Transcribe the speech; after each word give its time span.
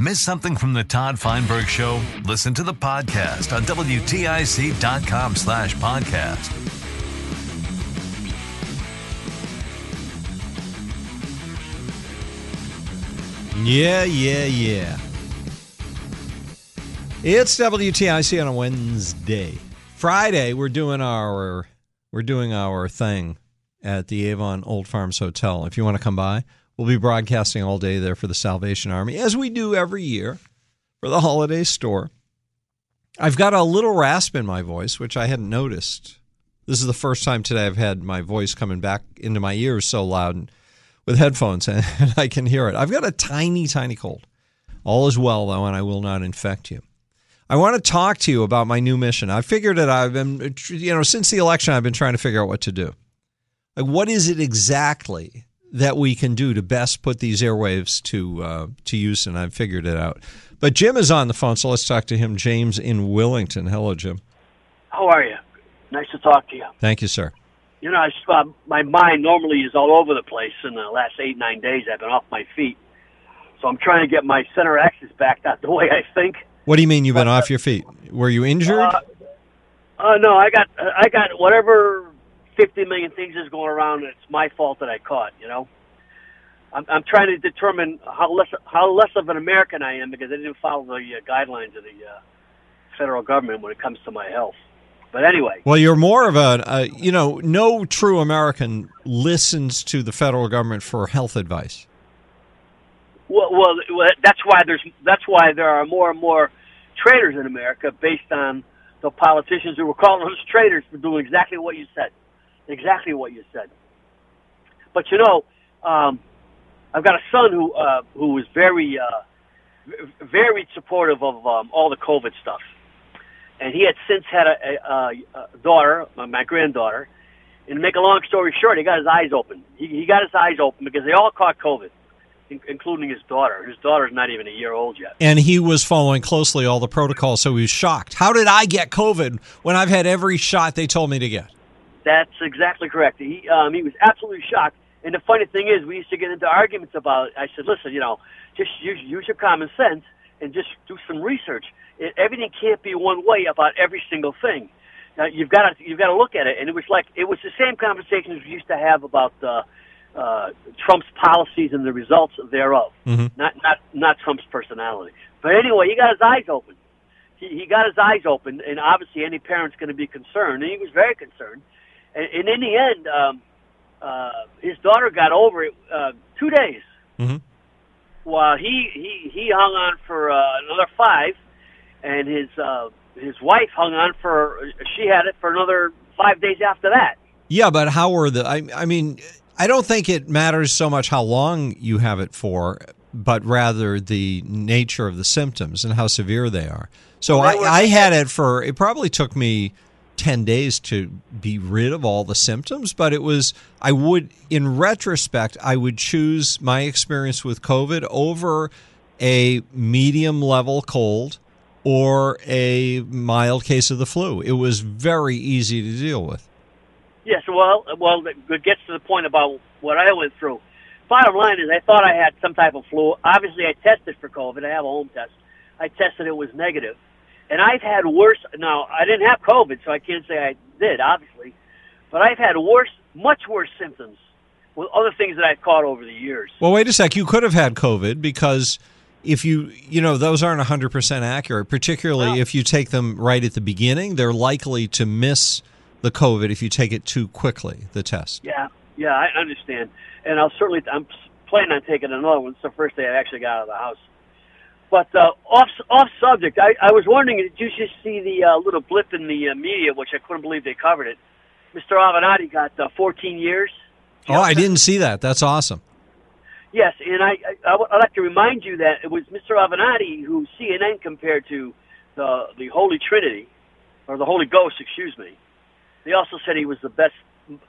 Miss 0.00 0.18
something 0.18 0.56
from 0.56 0.72
the 0.72 0.82
Todd 0.82 1.18
Feinberg 1.18 1.66
Show? 1.66 2.00
Listen 2.24 2.54
to 2.54 2.62
the 2.62 2.72
podcast 2.72 3.54
on 3.54 3.64
WTIC.com 3.64 5.36
slash 5.36 5.76
podcast. 5.76 6.56
Yeah, 13.62 14.04
yeah, 14.04 14.46
yeah. 14.46 14.98
It's 17.22 17.58
WTIC 17.58 18.40
on 18.40 18.48
a 18.48 18.52
Wednesday. 18.54 19.58
Friday, 19.96 20.54
we're 20.54 20.70
doing 20.70 21.02
our 21.02 21.68
we're 22.10 22.22
doing 22.22 22.54
our 22.54 22.88
thing 22.88 23.36
at 23.82 24.08
the 24.08 24.28
Avon 24.28 24.64
Old 24.64 24.88
Farms 24.88 25.18
Hotel. 25.18 25.66
If 25.66 25.76
you 25.76 25.84
want 25.84 25.98
to 25.98 26.02
come 26.02 26.16
by, 26.16 26.44
we'll 26.80 26.88
be 26.88 26.96
broadcasting 26.96 27.62
all 27.62 27.76
day 27.76 27.98
there 27.98 28.16
for 28.16 28.26
the 28.26 28.32
Salvation 28.32 28.90
Army, 28.90 29.18
as 29.18 29.36
we 29.36 29.50
do 29.50 29.74
every 29.74 30.02
year 30.02 30.38
for 30.98 31.10
the 31.10 31.20
holiday 31.20 31.62
store. 31.62 32.10
I've 33.18 33.36
got 33.36 33.52
a 33.52 33.62
little 33.62 33.94
rasp 33.94 34.34
in 34.34 34.46
my 34.46 34.62
voice, 34.62 34.98
which 34.98 35.14
I 35.14 35.26
hadn't 35.26 35.50
noticed. 35.50 36.16
This 36.64 36.80
is 36.80 36.86
the 36.86 36.94
first 36.94 37.22
time 37.22 37.42
today 37.42 37.66
I've 37.66 37.76
had 37.76 38.02
my 38.02 38.22
voice 38.22 38.54
coming 38.54 38.80
back 38.80 39.02
into 39.18 39.40
my 39.40 39.52
ears 39.52 39.84
so 39.84 40.02
loud 40.02 40.50
with 41.04 41.18
headphones, 41.18 41.68
and 41.68 41.84
I 42.16 42.28
can 42.28 42.46
hear 42.46 42.66
it. 42.66 42.74
I've 42.74 42.90
got 42.90 43.06
a 43.06 43.12
tiny, 43.12 43.66
tiny 43.66 43.94
cold. 43.94 44.26
All 44.82 45.06
is 45.06 45.18
well, 45.18 45.48
though, 45.48 45.66
and 45.66 45.76
I 45.76 45.82
will 45.82 46.00
not 46.00 46.22
infect 46.22 46.70
you. 46.70 46.80
I 47.50 47.56
want 47.56 47.76
to 47.76 47.90
talk 47.90 48.16
to 48.18 48.32
you 48.32 48.42
about 48.42 48.66
my 48.66 48.80
new 48.80 48.96
mission. 48.96 49.28
I 49.28 49.42
figured 49.42 49.76
that 49.76 49.90
I've 49.90 50.14
been, 50.14 50.54
you 50.70 50.94
know, 50.94 51.02
since 51.02 51.28
the 51.28 51.38
election, 51.38 51.74
I've 51.74 51.82
been 51.82 51.92
trying 51.92 52.14
to 52.14 52.18
figure 52.18 52.40
out 52.40 52.48
what 52.48 52.62
to 52.62 52.72
do. 52.72 52.94
Like, 53.76 53.84
what 53.84 54.08
is 54.08 54.30
it 54.30 54.40
exactly 54.40 55.44
that 55.72 55.96
we 55.96 56.14
can 56.14 56.34
do 56.34 56.54
to 56.54 56.62
best 56.62 57.02
put 57.02 57.20
these 57.20 57.42
airwaves 57.42 58.02
to 58.04 58.42
uh, 58.42 58.66
to 58.86 58.96
use? 58.96 59.26
And 59.26 59.38
I've 59.38 59.54
figured 59.54 59.86
it 59.86 59.96
out. 59.96 60.22
But 60.60 60.74
Jim 60.74 60.96
is 60.96 61.10
on 61.10 61.28
the 61.28 61.34
phone, 61.34 61.56
so 61.56 61.70
let's 61.70 61.86
talk 61.86 62.04
to 62.06 62.18
him. 62.18 62.36
James 62.36 62.78
in 62.78 63.08
Willington. 63.08 63.70
Hello, 63.70 63.94
Jim. 63.94 64.20
How 64.90 65.08
are 65.08 65.24
you? 65.24 65.36
Nice 65.90 66.08
to 66.12 66.18
talk 66.18 66.48
to 66.50 66.56
you. 66.56 66.66
Thank 66.80 67.02
you, 67.02 67.08
sir. 67.08 67.32
You 67.80 67.90
know, 67.90 67.96
I, 67.96 68.10
uh, 68.28 68.44
my 68.66 68.82
mind 68.82 69.22
normally 69.22 69.60
is 69.60 69.74
all 69.74 69.98
over 69.98 70.14
the 70.14 70.22
place. 70.22 70.52
In 70.64 70.74
the 70.74 70.82
last 70.82 71.14
eight, 71.18 71.38
nine 71.38 71.60
days, 71.60 71.84
I've 71.90 72.00
been 72.00 72.10
off 72.10 72.24
my 72.30 72.44
feet. 72.54 72.76
So 73.60 73.68
I'm 73.68 73.78
trying 73.78 74.02
to 74.02 74.06
get 74.06 74.24
my 74.24 74.44
center 74.54 74.78
axis 74.78 75.10
back 75.18 75.40
out 75.44 75.62
the 75.62 75.70
way 75.70 75.90
I 75.90 76.02
think. 76.14 76.36
What 76.66 76.76
do 76.76 76.82
you 76.82 76.88
mean 76.88 77.04
you've 77.04 77.16
been 77.16 77.28
off 77.28 77.48
your 77.48 77.58
feet? 77.58 77.84
Were 78.10 78.28
you 78.28 78.44
injured? 78.44 78.80
Uh, 78.80 79.00
uh, 79.98 80.16
no, 80.18 80.36
I 80.36 80.50
got, 80.50 80.68
I 80.78 81.08
got 81.08 81.38
whatever 81.38 82.09
50 82.56 82.84
million 82.84 83.10
things 83.10 83.34
is 83.36 83.48
going 83.50 83.70
around. 83.70 84.00
And 84.00 84.08
it's 84.08 84.30
my 84.30 84.48
fault 84.56 84.80
that 84.80 84.88
I 84.88 84.98
caught, 84.98 85.32
you 85.40 85.48
know? 85.48 85.68
I'm, 86.72 86.84
I'm 86.88 87.02
trying 87.02 87.28
to 87.28 87.38
determine 87.38 87.98
how 88.04 88.32
less, 88.32 88.48
how 88.64 88.92
less 88.92 89.10
of 89.16 89.28
an 89.28 89.36
American 89.36 89.82
I 89.82 89.98
am 89.98 90.10
because 90.10 90.30
I 90.30 90.36
didn't 90.36 90.56
follow 90.62 90.84
the 90.84 90.94
uh, 90.94 91.20
guidelines 91.28 91.76
of 91.76 91.84
the 91.84 92.06
uh, 92.06 92.20
federal 92.96 93.22
government 93.22 93.60
when 93.60 93.72
it 93.72 93.78
comes 93.78 93.98
to 94.04 94.10
my 94.10 94.28
health. 94.28 94.54
But 95.12 95.24
anyway, 95.24 95.60
Well, 95.64 95.76
you're 95.76 95.96
more 95.96 96.28
of 96.28 96.36
a, 96.36 96.70
uh, 96.70 96.86
you 96.96 97.10
know, 97.10 97.40
no 97.42 97.84
true 97.84 98.20
American 98.20 98.90
listens 99.04 99.82
to 99.84 100.04
the 100.04 100.12
federal 100.12 100.48
government 100.48 100.84
for 100.84 101.08
health 101.08 101.34
advice. 101.34 101.88
Well, 103.28 103.48
well, 103.50 103.74
well, 103.90 104.08
that's 104.22 104.44
why 104.44 104.62
there's 104.66 104.84
that's 105.04 105.26
why 105.26 105.52
there 105.52 105.68
are 105.68 105.84
more 105.86 106.10
and 106.10 106.20
more 106.20 106.50
traitors 106.96 107.34
in 107.36 107.46
America 107.46 107.92
based 107.92 108.30
on 108.30 108.64
the 109.02 109.10
politicians 109.10 109.76
who 109.76 109.86
were 109.86 109.94
calling 109.94 110.26
us 110.26 110.38
traitors 110.50 110.84
for 110.90 110.98
doing 110.98 111.24
exactly 111.24 111.58
what 111.58 111.76
you 111.76 111.86
said, 111.94 112.10
exactly 112.72 113.14
what 113.14 113.32
you 113.32 113.44
said. 113.52 113.70
But 114.92 115.10
you 115.10 115.18
know, 115.18 115.44
um, 115.82 116.20
I've 116.92 117.04
got 117.04 117.14
a 117.14 117.22
son 117.30 117.52
who 117.52 117.72
uh, 117.72 118.02
who 118.14 118.38
is 118.38 118.46
very 118.54 118.98
uh, 118.98 119.04
very 120.20 120.68
supportive 120.74 121.22
of 121.22 121.46
um, 121.46 121.70
all 121.72 121.90
the 121.90 121.96
COVID 121.96 122.32
stuff, 122.42 122.60
and 123.60 123.74
he 123.74 123.84
had 123.84 123.94
since 124.08 124.24
had 124.30 124.46
a, 124.46 124.92
a, 124.92 125.12
a 125.34 125.58
daughter, 125.62 126.06
my, 126.16 126.26
my 126.26 126.44
granddaughter. 126.44 127.08
And 127.68 127.76
to 127.76 127.82
make 127.82 127.94
a 127.94 128.00
long 128.00 128.20
story 128.26 128.54
short, 128.60 128.78
he 128.78 128.84
got 128.84 128.98
his 128.98 129.06
eyes 129.06 129.32
open. 129.32 129.62
He, 129.76 129.86
he 129.86 130.06
got 130.06 130.22
his 130.22 130.34
eyes 130.34 130.58
open 130.60 130.84
because 130.84 131.04
they 131.04 131.12
all 131.12 131.30
caught 131.30 131.58
COVID 131.58 131.90
in- 132.50 132.60
including 132.66 133.08
his 133.10 133.22
daughter. 133.28 133.64
His 133.64 133.76
daughter's 133.78 134.12
not 134.12 134.30
even 134.30 134.48
a 134.48 134.50
year 134.50 134.72
old 134.72 134.98
yet. 134.98 135.14
And 135.20 135.38
he 135.38 135.58
was 135.58 135.84
following 135.84 136.20
closely 136.20 136.66
all 136.66 136.80
the 136.80 136.88
protocols, 136.88 137.40
so 137.40 137.54
he 137.54 137.62
was 137.62 137.70
shocked. 137.70 138.14
How 138.14 138.32
did 138.32 138.48
I 138.48 138.66
get 138.66 138.90
COVID 138.90 139.40
when 139.62 139.76
I've 139.76 139.88
had 139.88 140.06
every 140.06 140.36
shot 140.36 140.74
they 140.74 140.86
told 140.86 141.10
me 141.10 141.18
to 141.20 141.28
get? 141.28 141.48
That's 142.04 142.30
exactly 142.40 142.88
correct. 142.88 143.18
He 143.18 143.48
um, 143.48 143.74
he 143.74 143.82
was 143.82 143.92
absolutely 144.00 144.44
shocked. 144.50 144.76
And 145.02 145.14
the 145.14 145.20
funny 145.20 145.46
thing 145.46 145.68
is, 145.68 145.86
we 145.86 145.96
used 145.96 146.10
to 146.10 146.16
get 146.16 146.30
into 146.30 146.46
arguments 146.46 146.94
about. 146.94 147.28
it. 147.28 147.34
I 147.36 147.46
said, 147.56 147.64
listen, 147.66 147.92
you 147.92 148.00
know, 148.00 148.18
just 148.56 148.70
use 148.82 148.98
use 149.02 149.24
your 149.26 149.36
common 149.36 149.70
sense 149.76 150.04
and 150.40 150.52
just 150.52 150.68
do 150.88 150.96
some 151.06 151.20
research. 151.22 151.66
It, 151.98 152.14
everything 152.16 152.50
can't 152.60 152.82
be 152.82 152.94
one 152.94 153.24
way 153.26 153.46
about 153.50 153.72
every 153.78 154.02
single 154.10 154.34
thing. 154.40 154.68
Now, 155.16 155.26
you've 155.26 155.48
got 155.48 155.62
to 155.70 155.74
you've 155.78 155.98
got 155.98 156.06
to 156.08 156.16
look 156.16 156.34
at 156.34 156.46
it. 156.46 156.56
And 156.58 156.68
it 156.68 156.74
was 156.74 156.84
like 156.88 157.06
it 157.16 157.28
was 157.28 157.38
the 157.42 157.50
same 157.58 157.76
conversations 157.76 158.42
we 158.44 158.50
used 158.50 158.68
to 158.68 158.76
have 158.76 159.04
about. 159.04 159.32
Uh, 159.42 159.62
uh, 160.14 160.50
Trump's 160.84 161.06
policies 161.22 161.70
and 161.72 161.86
the 161.86 161.92
results 161.92 162.34
thereof, 162.50 162.92
Mhm. 163.06 163.30
not 163.36 163.54
not 163.62 163.78
not 163.92 164.18
Trump's 164.18 164.42
personality. 164.50 165.12
But 165.40 165.54
anyway, 165.54 165.88
he 165.88 165.94
got 165.94 166.10
his 166.10 166.20
eyes 166.20 166.48
open. 166.48 166.74
He, 167.36 167.46
he 167.60 167.66
got 167.66 167.86
his 167.86 167.96
eyes 167.96 168.26
open, 168.26 168.60
and 168.66 168.80
obviously 168.80 169.24
any 169.24 169.38
parent's 169.38 169.76
going 169.76 169.86
to 169.88 169.94
be 169.94 170.08
concerned, 170.08 170.64
and 170.64 170.72
he 170.72 170.78
was 170.78 170.90
very 170.90 171.14
concerned. 171.14 171.62
And, 172.14 172.24
and 172.34 172.48
in 172.48 172.60
the 172.60 172.76
end, 172.76 173.06
um, 173.06 173.42
uh, 174.02 174.30
his 174.60 174.76
daughter 174.82 175.10
got 175.10 175.32
over 175.32 175.64
it 175.64 175.74
uh, 175.94 176.12
two 176.38 176.50
days, 176.50 176.82
Mhm. 177.18 177.40
while 178.24 178.56
he 178.56 178.88
he 178.94 179.30
he 179.32 179.50
hung 179.54 179.74
on 179.74 179.98
for 180.06 180.30
uh, 180.30 180.42
another 180.64 180.90
five, 180.96 181.34
and 182.02 182.26
his 182.28 182.48
uh, 182.58 182.88
his 183.16 183.34
wife 183.42 183.68
hung 183.76 183.92
on 183.94 184.12
for 184.22 184.58
she 184.96 185.06
had 185.06 185.26
it 185.26 185.36
for 185.40 185.50
another 185.52 185.92
five 186.16 186.40
days 186.40 186.58
after 186.66 186.90
that. 186.90 187.16
Yeah, 187.48 187.70
but 187.70 187.88
how 187.88 188.10
were 188.10 188.30
the? 188.30 188.46
I, 188.46 188.62
I 188.74 188.84
mean, 188.86 189.18
I 189.58 189.66
don't 189.66 189.84
think 189.84 190.08
it 190.08 190.28
matters 190.28 190.72
so 190.72 190.88
much 190.88 191.08
how 191.08 191.22
long 191.22 191.74
you 191.78 191.98
have 191.98 192.20
it 192.20 192.34
for, 192.34 192.78
but 193.12 193.44
rather 193.44 194.00
the 194.00 194.42
nature 194.46 195.06
of 195.08 195.16
the 195.16 195.24
symptoms 195.24 195.84
and 195.84 195.94
how 195.94 196.06
severe 196.06 196.48
they 196.48 196.68
are. 196.68 196.88
So 197.18 197.38
Well, 197.40 197.64
I, 197.64 197.80
I 197.82 197.86
had 197.86 198.12
it 198.14 198.30
for. 198.30 198.62
It 198.62 198.76
probably 198.76 199.10
took 199.10 199.34
me 199.36 199.74
ten 200.20 200.44
days 200.44 200.78
to 200.80 201.08
be 201.40 201.58
rid 201.58 201.92
of 201.92 202.04
all 202.04 202.24
the 202.24 202.34
symptoms, 202.34 202.92
but 202.92 203.12
it 203.12 203.22
was. 203.22 203.54
I 203.80 203.92
would, 203.92 204.30
in 204.50 204.76
retrospect, 204.76 205.56
I 205.62 205.76
would 205.76 205.96
choose 205.96 206.60
my 206.60 206.82
experience 206.82 207.42
with 207.42 207.62
COVID 207.62 208.06
over 208.10 208.70
a 209.20 209.62
medium 209.72 210.42
level 210.42 210.82
cold 210.82 211.38
or 211.84 212.38
a 212.46 213.00
mild 213.00 213.64
case 213.64 213.90
of 213.90 213.96
the 213.98 214.04
flu. 214.04 214.42
It 214.42 214.52
was 214.52 214.80
very 214.80 215.36
easy 215.36 215.82
to 215.82 215.98
deal 215.98 216.24
with. 216.24 216.46
Yes, 217.24 217.42
well, 217.48 217.86
well, 217.98 218.22
it 218.26 218.62
gets 218.62 218.80
to 218.86 218.92
the 218.92 219.00
point 219.00 219.24
about 219.24 219.60
what 219.80 219.96
I 219.96 220.12
went 220.12 220.34
through. 220.38 220.60
Bottom 221.08 221.34
line 221.34 221.58
is, 221.58 221.70
I 221.70 221.80
thought 221.80 222.04
I 222.04 222.14
had 222.14 222.34
some 222.42 222.54
type 222.54 222.74
of 222.74 222.84
flu. 222.86 223.14
Obviously, 223.24 223.64
I 223.66 223.72
tested 223.72 224.16
for 224.20 224.28
COVID. 224.28 224.64
I 224.64 224.68
have 224.68 224.84
a 224.84 224.88
home 224.88 225.10
test. 225.14 225.32
I 225.78 225.88
tested; 225.88 226.26
it 226.26 226.36
was 226.36 226.50
negative, 226.54 226.96
and 227.50 227.60
I've 227.60 227.82
had 227.82 228.06
worse. 228.06 228.38
Now, 228.56 228.84
I 228.84 229.04
didn't 229.04 229.26
have 229.26 229.40
COVID, 229.42 229.80
so 229.84 229.90
I 229.92 229.98
can't 229.98 230.26
say 230.26 230.38
I 230.38 230.54
did, 230.78 231.00
obviously, 231.00 231.54
but 232.10 232.22
I've 232.22 232.38
had 232.38 232.56
worse, 232.56 232.88
much 233.14 233.42
worse 233.48 233.68
symptoms 233.78 234.16
with 234.76 234.88
other 234.94 235.12
things 235.18 235.36
that 235.36 235.44
I've 235.44 235.60
caught 235.60 235.84
over 235.84 236.04
the 236.04 236.12
years. 236.12 236.50
Well, 236.60 236.72
wait 236.72 236.88
a 236.88 236.92
sec. 236.92 237.16
You 237.16 237.26
could 237.26 237.42
have 237.42 237.52
had 237.52 237.74
COVID 237.74 238.22
because 238.22 238.78
if 239.22 239.44
you 239.44 239.70
you 239.88 240.00
know 240.00 240.16
those 240.16 240.42
aren't 240.42 240.62
100% 240.62 241.20
accurate 241.20 241.68
particularly 241.68 242.32
No. 242.32 242.34
if 242.40 242.54
you 242.54 242.62
take 242.62 242.88
them 242.88 243.16
right 243.16 243.44
at 243.44 243.52
the 243.52 243.60
beginning 243.60 244.14
they're 244.14 244.32
likely 244.32 244.88
to 244.88 245.04
miss 245.04 245.60
the 246.00 246.10
covid 246.10 246.48
if 246.48 246.62
you 246.62 246.70
take 246.70 246.90
it 246.90 247.04
too 247.04 247.28
quickly 247.28 247.80
the 247.92 248.02
test 248.02 248.40
Yeah, 248.42 248.68
yeah, 248.96 249.12
I 249.14 249.28
understand, 249.38 249.90
and 250.24 250.40
I'll 250.40 250.52
certainly. 250.58 250.82
I'm 250.90 251.06
planning 251.48 251.72
on 251.72 251.82
taking 251.82 252.12
another 252.12 252.40
one. 252.40 252.52
It's 252.52 252.62
the 252.62 252.70
first 252.70 252.96
day 252.96 253.06
I 253.06 253.14
actually 253.16 253.40
got 253.40 253.56
out 253.56 253.62
of 253.62 253.68
the 253.68 253.74
house. 253.74 253.96
But 254.90 255.14
uh, 255.14 255.32
off 255.48 255.68
off 255.88 256.08
subject, 256.20 256.58
I, 256.58 256.74
I 256.88 256.92
was 256.92 257.04
wondering, 257.06 257.38
did 257.38 257.52
you 257.58 257.68
just 257.76 257.94
see 258.02 258.20
the 258.20 258.44
uh, 258.44 258.58
little 258.58 258.80
blip 258.80 259.12
in 259.12 259.28
the 259.28 259.50
uh, 259.50 259.54
media, 259.54 259.94
which 259.94 260.08
I 260.14 260.18
couldn't 260.18 260.42
believe 260.42 260.64
they 260.64 260.74
covered 260.74 261.06
it? 261.06 261.18
Mr. 261.74 261.92
Avenatti 261.92 262.50
got 262.50 262.72
uh, 262.80 262.88
14 262.96 263.38
years. 263.38 263.70
oh 264.28 264.34
i 264.34 264.54
didn't 264.54 264.78
see 264.78 264.98
that 264.98 265.20
that's 265.20 265.42
awesome 265.42 265.80
Yes, 266.72 266.94
and 267.04 267.20
I, 267.20 267.30
I, 267.30 267.72
I 267.72 267.76
would 267.76 267.88
like 267.90 268.14
to 268.14 268.20
remind 268.22 268.64
you 268.64 268.76
that 268.76 268.98
it 269.02 269.10
was 269.10 269.24
Mr. 269.24 269.52
Avenatti 269.58 270.24
who 270.24 270.46
CNN 270.58 271.00
compared 271.02 271.44
to 271.48 271.74
the 272.14 272.44
the 272.58 272.68
Holy 272.68 272.98
Trinity, 273.08 273.48
or 274.06 274.16
the 274.16 274.24
Holy 274.24 274.46
Ghost, 274.46 274.76
excuse 274.78 275.16
me. 275.18 275.36
They 276.04 276.12
also 276.12 276.36
said 276.46 276.56
he 276.56 276.66
was 276.66 276.78
the 276.80 276.88
best, 276.88 277.14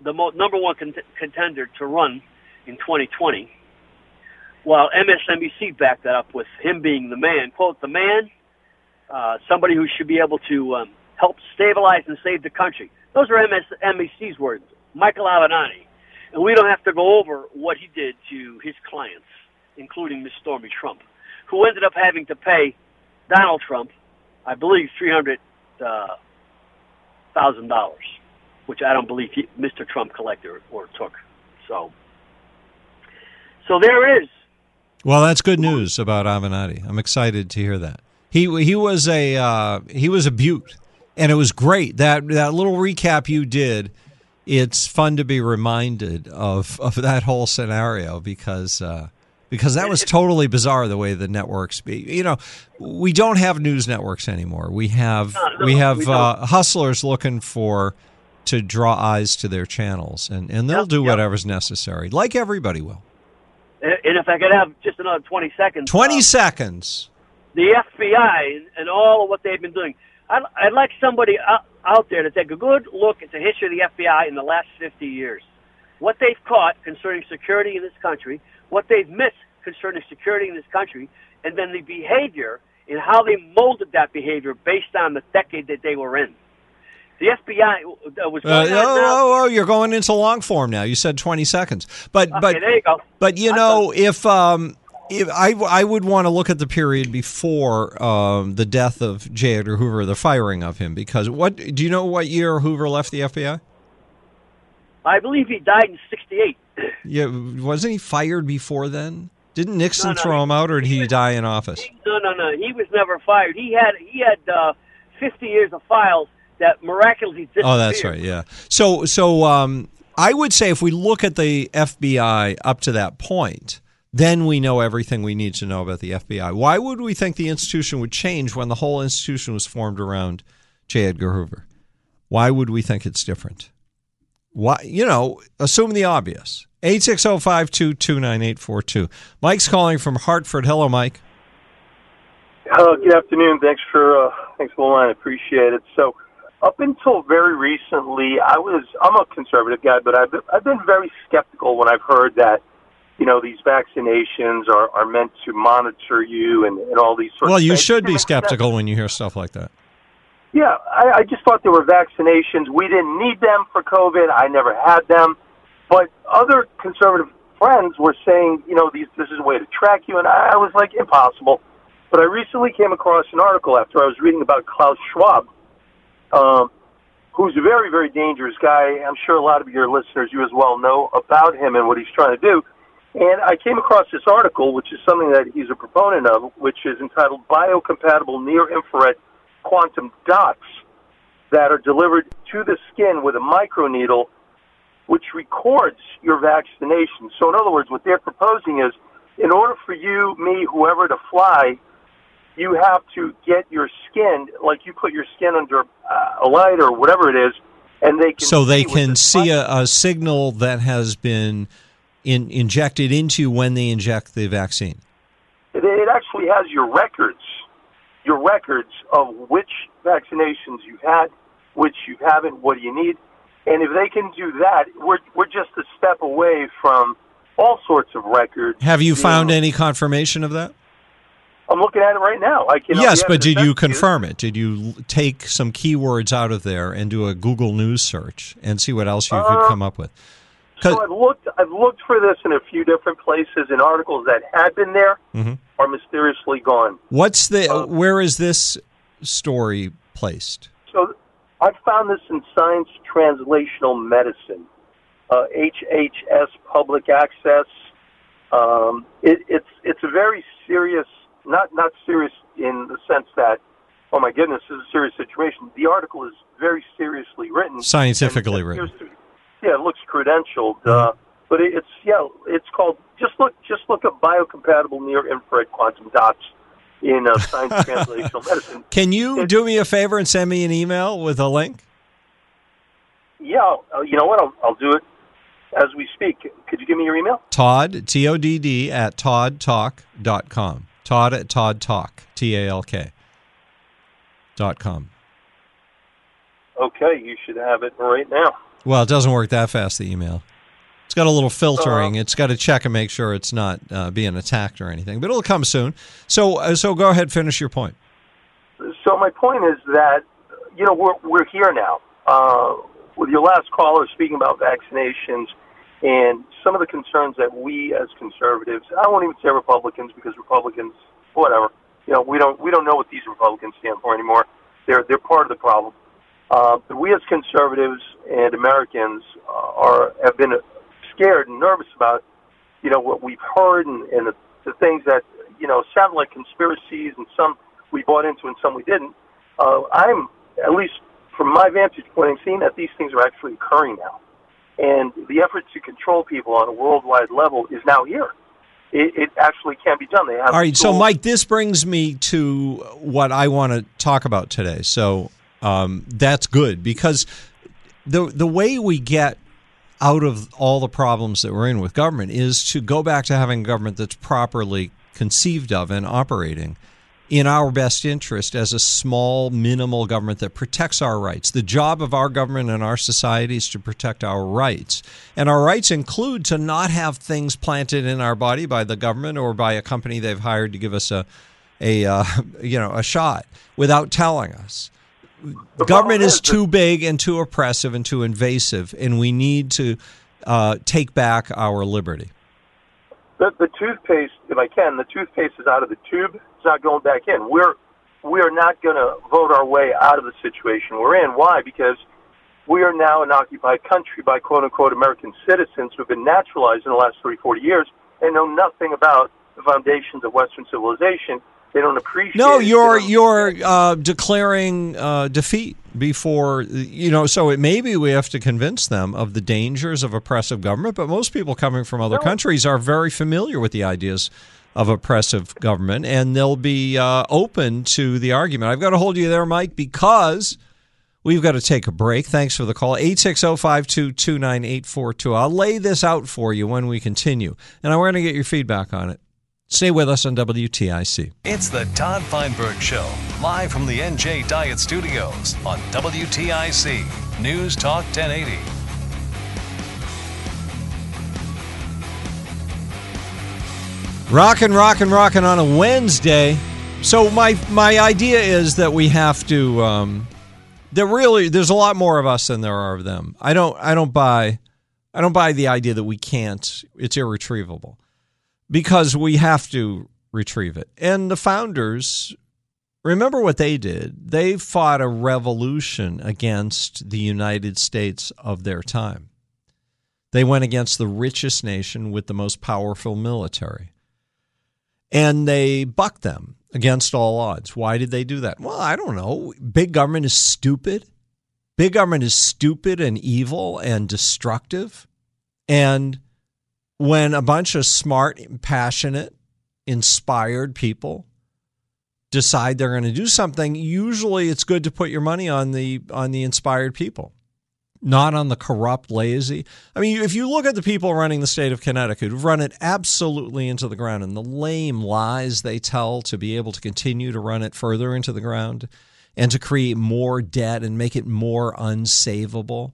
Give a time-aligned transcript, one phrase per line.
[0.03, 2.21] the mo- number one cont- contender to run
[2.67, 3.49] in 2020.
[4.63, 8.29] While MSNBC backed that up with him being the man, quote, the man,
[9.09, 12.91] uh, somebody who should be able to um, help stabilize and save the country.
[13.13, 14.63] Those are MSNBC's words,
[14.93, 15.85] Michael Avenatti.
[16.33, 19.25] And we don't have to go over what he did to his clients,
[19.77, 21.01] including Miss Stormy Trump,
[21.47, 22.75] who ended up having to pay
[23.29, 23.91] Donald Trump,
[24.45, 25.39] I believe, three hundred
[27.33, 28.03] thousand dollars,
[28.65, 29.87] which I don't believe he, Mr.
[29.87, 31.13] Trump collected or took.
[31.67, 31.91] So,
[33.67, 34.29] so there is.
[35.03, 39.35] Well that's good news about avenatti i'm excited to hear that he he was a
[39.37, 40.75] uh, he was a beaut
[41.17, 43.91] and it was great that that little recap you did
[44.45, 49.07] it's fun to be reminded of of that whole scenario because uh,
[49.49, 51.97] because that was totally bizarre the way the networks be.
[51.97, 52.37] You know,
[52.79, 54.69] we don't have news networks anymore.
[54.71, 57.93] We have No, no, we have we uh, hustlers looking for
[58.45, 61.09] to draw eyes to their channels, and and they'll Yep, do yep.
[61.11, 63.03] whatever's necessary, like everybody will.
[63.81, 65.89] And if I could have just another twenty seconds.
[65.89, 67.09] Twenty uh, seconds.
[67.55, 69.95] the FBI and, and all of what they've been doing.
[70.29, 73.67] I'd, I'd like somebody out, out there to take a good look at the history
[73.67, 75.43] of the FBI in the last 50 years.
[75.99, 78.39] What they've caught concerning security in this country,
[78.69, 81.09] what they've missed concerning security in this country,
[81.43, 85.81] and then the behavior and how they molded that behavior based on the decade that
[85.83, 86.33] they were in.
[87.21, 90.81] The FBI uh, was Uh, oh, oh, oh, you're going into long form now.
[90.81, 91.85] You said 20 seconds.
[92.11, 92.99] But Okay, but there you go.
[93.19, 94.75] But you know, if um,
[95.11, 99.31] if I I would want to look at the period before um, the death of
[99.31, 99.57] J.
[99.57, 103.11] Edgar Hoover, the firing of him, because what do you know what year Hoover left
[103.11, 103.61] the FBI?
[105.05, 106.57] I believe he died in '68.
[107.05, 107.27] Yeah,
[107.61, 109.29] wasn't he fired before then?
[109.53, 111.85] Didn't Nixon No, no, throw him out, or did he he die in office?
[112.03, 112.57] No, no, no.
[112.57, 113.55] He was never fired.
[113.55, 114.73] He had he had uh,
[115.19, 116.27] 50 years of files
[116.61, 117.65] that miraculously disappeared.
[117.65, 118.19] Oh, that's right.
[118.19, 118.43] Yeah.
[118.69, 123.17] So so um, I would say if we look at the FBI up to that
[123.17, 123.81] point,
[124.13, 126.53] then we know everything we need to know about the FBI.
[126.53, 130.43] Why would we think the institution would change when the whole institution was formed around
[130.87, 131.05] J.
[131.05, 131.65] Edgar Hoover?
[132.27, 133.69] Why would we think it's different?
[134.51, 136.67] Why, you know, assume the obvious.
[136.83, 139.09] 860-522-9842.
[139.41, 140.65] Mike's calling from Hartford.
[140.65, 141.21] Hello, Mike.
[142.65, 143.59] Hello, good afternoon.
[143.59, 145.09] Thanks for uh, thanks for the line.
[145.09, 145.83] I appreciate it.
[145.95, 146.15] So,
[146.61, 150.79] up until very recently, I was I'm a conservative guy, but I've been, I've been
[150.85, 152.61] very skeptical when I've heard that
[153.17, 157.49] you know these vaccinations are are meant to monitor you and, and all these sorts.
[157.49, 157.81] Well, of you things.
[157.81, 159.71] should be skeptical when you hear stuff like that.
[160.53, 162.67] Yeah, I, I just thought there were vaccinations.
[162.67, 164.27] We didn't need them for COVID.
[164.35, 165.37] I never had them,
[165.89, 170.01] but other conservative friends were saying, you know, these this is a way to track
[170.07, 171.61] you, and I, I was like, impossible.
[172.11, 175.47] But I recently came across an article after I was reading about Klaus Schwab,
[176.33, 176.71] um,
[177.33, 178.99] who's a very, very dangerous guy.
[179.05, 181.97] I'm sure a lot of your listeners, you as well, know about him and what
[181.97, 182.61] he's trying to do.
[183.13, 186.77] And I came across this article, which is something that he's a proponent of, which
[186.85, 189.15] is entitled Biocompatible Near Infrared
[189.63, 190.59] Quantum Dots
[191.51, 194.25] that are delivered to the skin with a microneedle,
[195.07, 197.29] which records your vaccination.
[197.37, 198.93] So, in other words, what they're proposing is
[199.37, 201.77] in order for you, me, whoever to fly,
[202.57, 206.79] you have to get your skin, like you put your skin under uh, a light
[206.79, 207.53] or whatever it is,
[208.01, 211.67] and they can so they see can see a, a signal that has been
[212.23, 214.99] in, injected into when they inject the vaccine.
[215.73, 217.41] It, it actually has your records,
[218.25, 219.71] your records of which
[220.03, 221.27] vaccinations you've had,
[221.73, 223.17] which you haven't, what do you need,
[223.65, 227.15] and if they can do that, we're we're just a step away from
[227.57, 228.81] all sorts of records.
[228.81, 230.73] Have you being- found any confirmation of that?
[231.71, 232.67] I'm looking at it right now.
[232.67, 232.97] I can.
[232.97, 234.37] yes, but did you confirm it?
[234.37, 238.81] Did you take some keywords out of there and do a Google News search and
[238.81, 240.11] see what else you could Uh, come up with?
[240.81, 241.47] So I've looked.
[241.57, 245.19] I've looked for this in a few different places, and articles that had been there
[245.35, 245.59] Mhm.
[245.79, 246.97] are mysteriously gone.
[247.09, 247.71] What's the?
[247.71, 248.77] uh, where is this
[249.21, 250.69] story placed?
[250.91, 251.13] So
[251.61, 254.65] I found this in Science Translational Medicine,
[255.29, 257.65] uh, HHS Public Access.
[258.51, 261.05] Um, it, it's it's a very serious
[261.45, 263.59] Not not serious in the sense that,
[264.13, 265.71] oh my goodness, this is a serious situation.
[265.75, 268.87] The article is very seriously written, Scientifically written.
[268.99, 269.09] to-
[269.63, 271.11] yeah, it looks credentialed, uh,
[271.49, 276.09] but it, it's yeah, it's called just look just look at biocompatible near infrared quantum
[276.13, 276.43] dots
[277.03, 278.83] in uh, Science Translational Medicine.
[278.89, 281.83] Can you It- do me a favor and send me an email with a link?
[283.39, 284.39] Yeah, uh, you know what?
[284.41, 285.03] I'll, I'll do it
[285.77, 286.37] as we speak.
[286.67, 287.41] Could you give me your email?
[287.49, 290.87] Todd, T O D D, at toddtalk.com.
[291.03, 293.11] Todd at Todd Talk, T A L K,
[294.55, 295.09] dot com.
[296.81, 298.55] Okay, you should have it right now.
[298.85, 300.41] Well, it doesn't work that fast, the email.
[301.05, 302.13] It's got a little filtering.
[302.13, 302.21] Uh-huh.
[302.21, 305.29] it's got to check and make sure it's not uh, being attacked or anything, but
[305.29, 305.93] it'll come soon.
[306.27, 307.95] So, uh, so go ahead, finish your point.
[308.79, 310.23] So my point is that
[310.77, 311.99] you know we're we're here now.
[312.25, 312.75] Uh,
[313.17, 315.47] with your last caller speaking about vaccinations
[316.01, 320.33] and some of the concerns that we as conservatives, I won't even say Republicans because
[320.37, 320.93] Republicans,
[321.33, 321.69] whatever,
[322.07, 324.45] you know, we don't we don't know what these Republicans stand for anymore.
[324.87, 325.93] They're they're part of the problem.
[326.49, 330.53] Uh, but we as conservatives and Americans uh, are have been
[331.13, 332.23] scared and nervous about
[332.81, 335.21] you know what we've heard and, and the, the things that
[335.59, 337.57] you know sound like conspiracies and some
[337.91, 339.15] we bought into and some we didn't.
[339.59, 340.27] Uh, I'm
[340.65, 340.93] at least
[341.37, 344.19] from my vantage point, I'm seeing that these things are actually occurring now,
[344.81, 348.31] and the effort to control people on a worldwide level is now here.
[348.91, 350.27] It, it actually can be done.
[350.27, 350.91] They have All right, so.
[350.91, 354.81] Mike, this brings me to what I want to talk about today.
[354.81, 357.25] So um, that's good because
[358.05, 359.37] the the way we get
[360.01, 363.35] out of all the problems that we're in with government is to go back to
[363.35, 366.75] having a government that's properly conceived of and operating
[367.31, 371.49] in our best interest as a small, minimal government that protects our rights.
[371.49, 375.01] The job of our government and our society is to protect our rights.
[375.37, 379.37] And our rights include to not have things planted in our body by the government
[379.37, 381.25] or by a company they've hired to give us a,
[381.79, 382.25] a uh,
[382.61, 383.45] you know, a shot
[383.77, 384.91] without telling us.
[385.77, 389.95] The government is too big and too oppressive and too invasive, and we need to
[390.45, 392.29] uh, take back our liberty.
[393.41, 396.37] The, the toothpaste, if I can, the toothpaste is out of the tube.
[396.37, 397.49] It's not going back in.
[397.49, 397.73] We're
[398.21, 401.33] we are not going to vote our way out of the situation we're in.
[401.33, 401.65] Why?
[401.65, 401.97] Because
[402.69, 406.91] we are now an occupied country by quote unquote American citizens who've been naturalized in
[406.93, 407.89] the last 30, 40 years
[408.21, 411.41] and know nothing about the foundations of Western civilization.
[411.73, 412.35] They don't appreciate.
[412.35, 417.25] No, you're you're uh, declaring uh, defeat before you know.
[417.25, 420.95] So it maybe we have to convince them of the dangers of oppressive government.
[420.95, 424.29] But most people coming from other countries are very familiar with the ideas
[424.75, 428.71] of oppressive government, and they'll be uh, open to the argument.
[428.71, 430.57] I've got to hold you there, Mike, because.
[431.23, 432.25] We've got to take a break.
[432.25, 432.95] Thanks for the call.
[432.95, 435.35] 860-522-9842.
[435.35, 437.55] I'll lay this out for you when we continue.
[437.83, 439.19] And we're going to get your feedback on it.
[439.71, 441.31] Stay with us on WTIC.
[441.45, 443.09] It's the Todd Feinberg Show,
[443.41, 448.57] live from the NJ Diet Studios on WTIC News Talk 1080.
[454.29, 456.57] Rockin', rockin', rockin' on a Wednesday.
[457.01, 459.81] So my my idea is that we have to.
[459.81, 460.27] Um,
[460.91, 463.37] there really there's a lot more of us than there are of them.
[463.39, 464.59] I don't I don't buy
[465.13, 466.83] I don't buy the idea that we can't.
[466.97, 467.97] It's irretrievable
[468.71, 470.89] because we have to retrieve it.
[470.97, 472.35] And the founders
[473.03, 474.31] remember what they did.
[474.31, 479.29] They fought a revolution against the United States of their time.
[480.31, 483.91] They went against the richest nation with the most powerful military
[485.11, 487.75] and they bucked them against all odds.
[487.75, 488.59] Why did they do that?
[488.59, 489.53] Well, I don't know.
[489.71, 491.05] Big government is stupid.
[491.77, 495.07] Big government is stupid and evil and destructive.
[495.67, 496.19] And
[497.01, 499.35] when a bunch of smart, passionate,
[499.87, 501.25] inspired people
[502.31, 506.01] decide they're going to do something, usually it's good to put your money on the
[506.11, 507.33] on the inspired people
[508.01, 509.65] not on the corrupt, lazy.
[509.95, 512.59] I mean, if you look at the people running the state of Connecticut who've run
[512.59, 516.81] it absolutely into the ground and the lame lies they tell to be able to
[516.81, 518.87] continue to run it further into the ground
[519.37, 522.91] and to create more debt and make it more unsavable.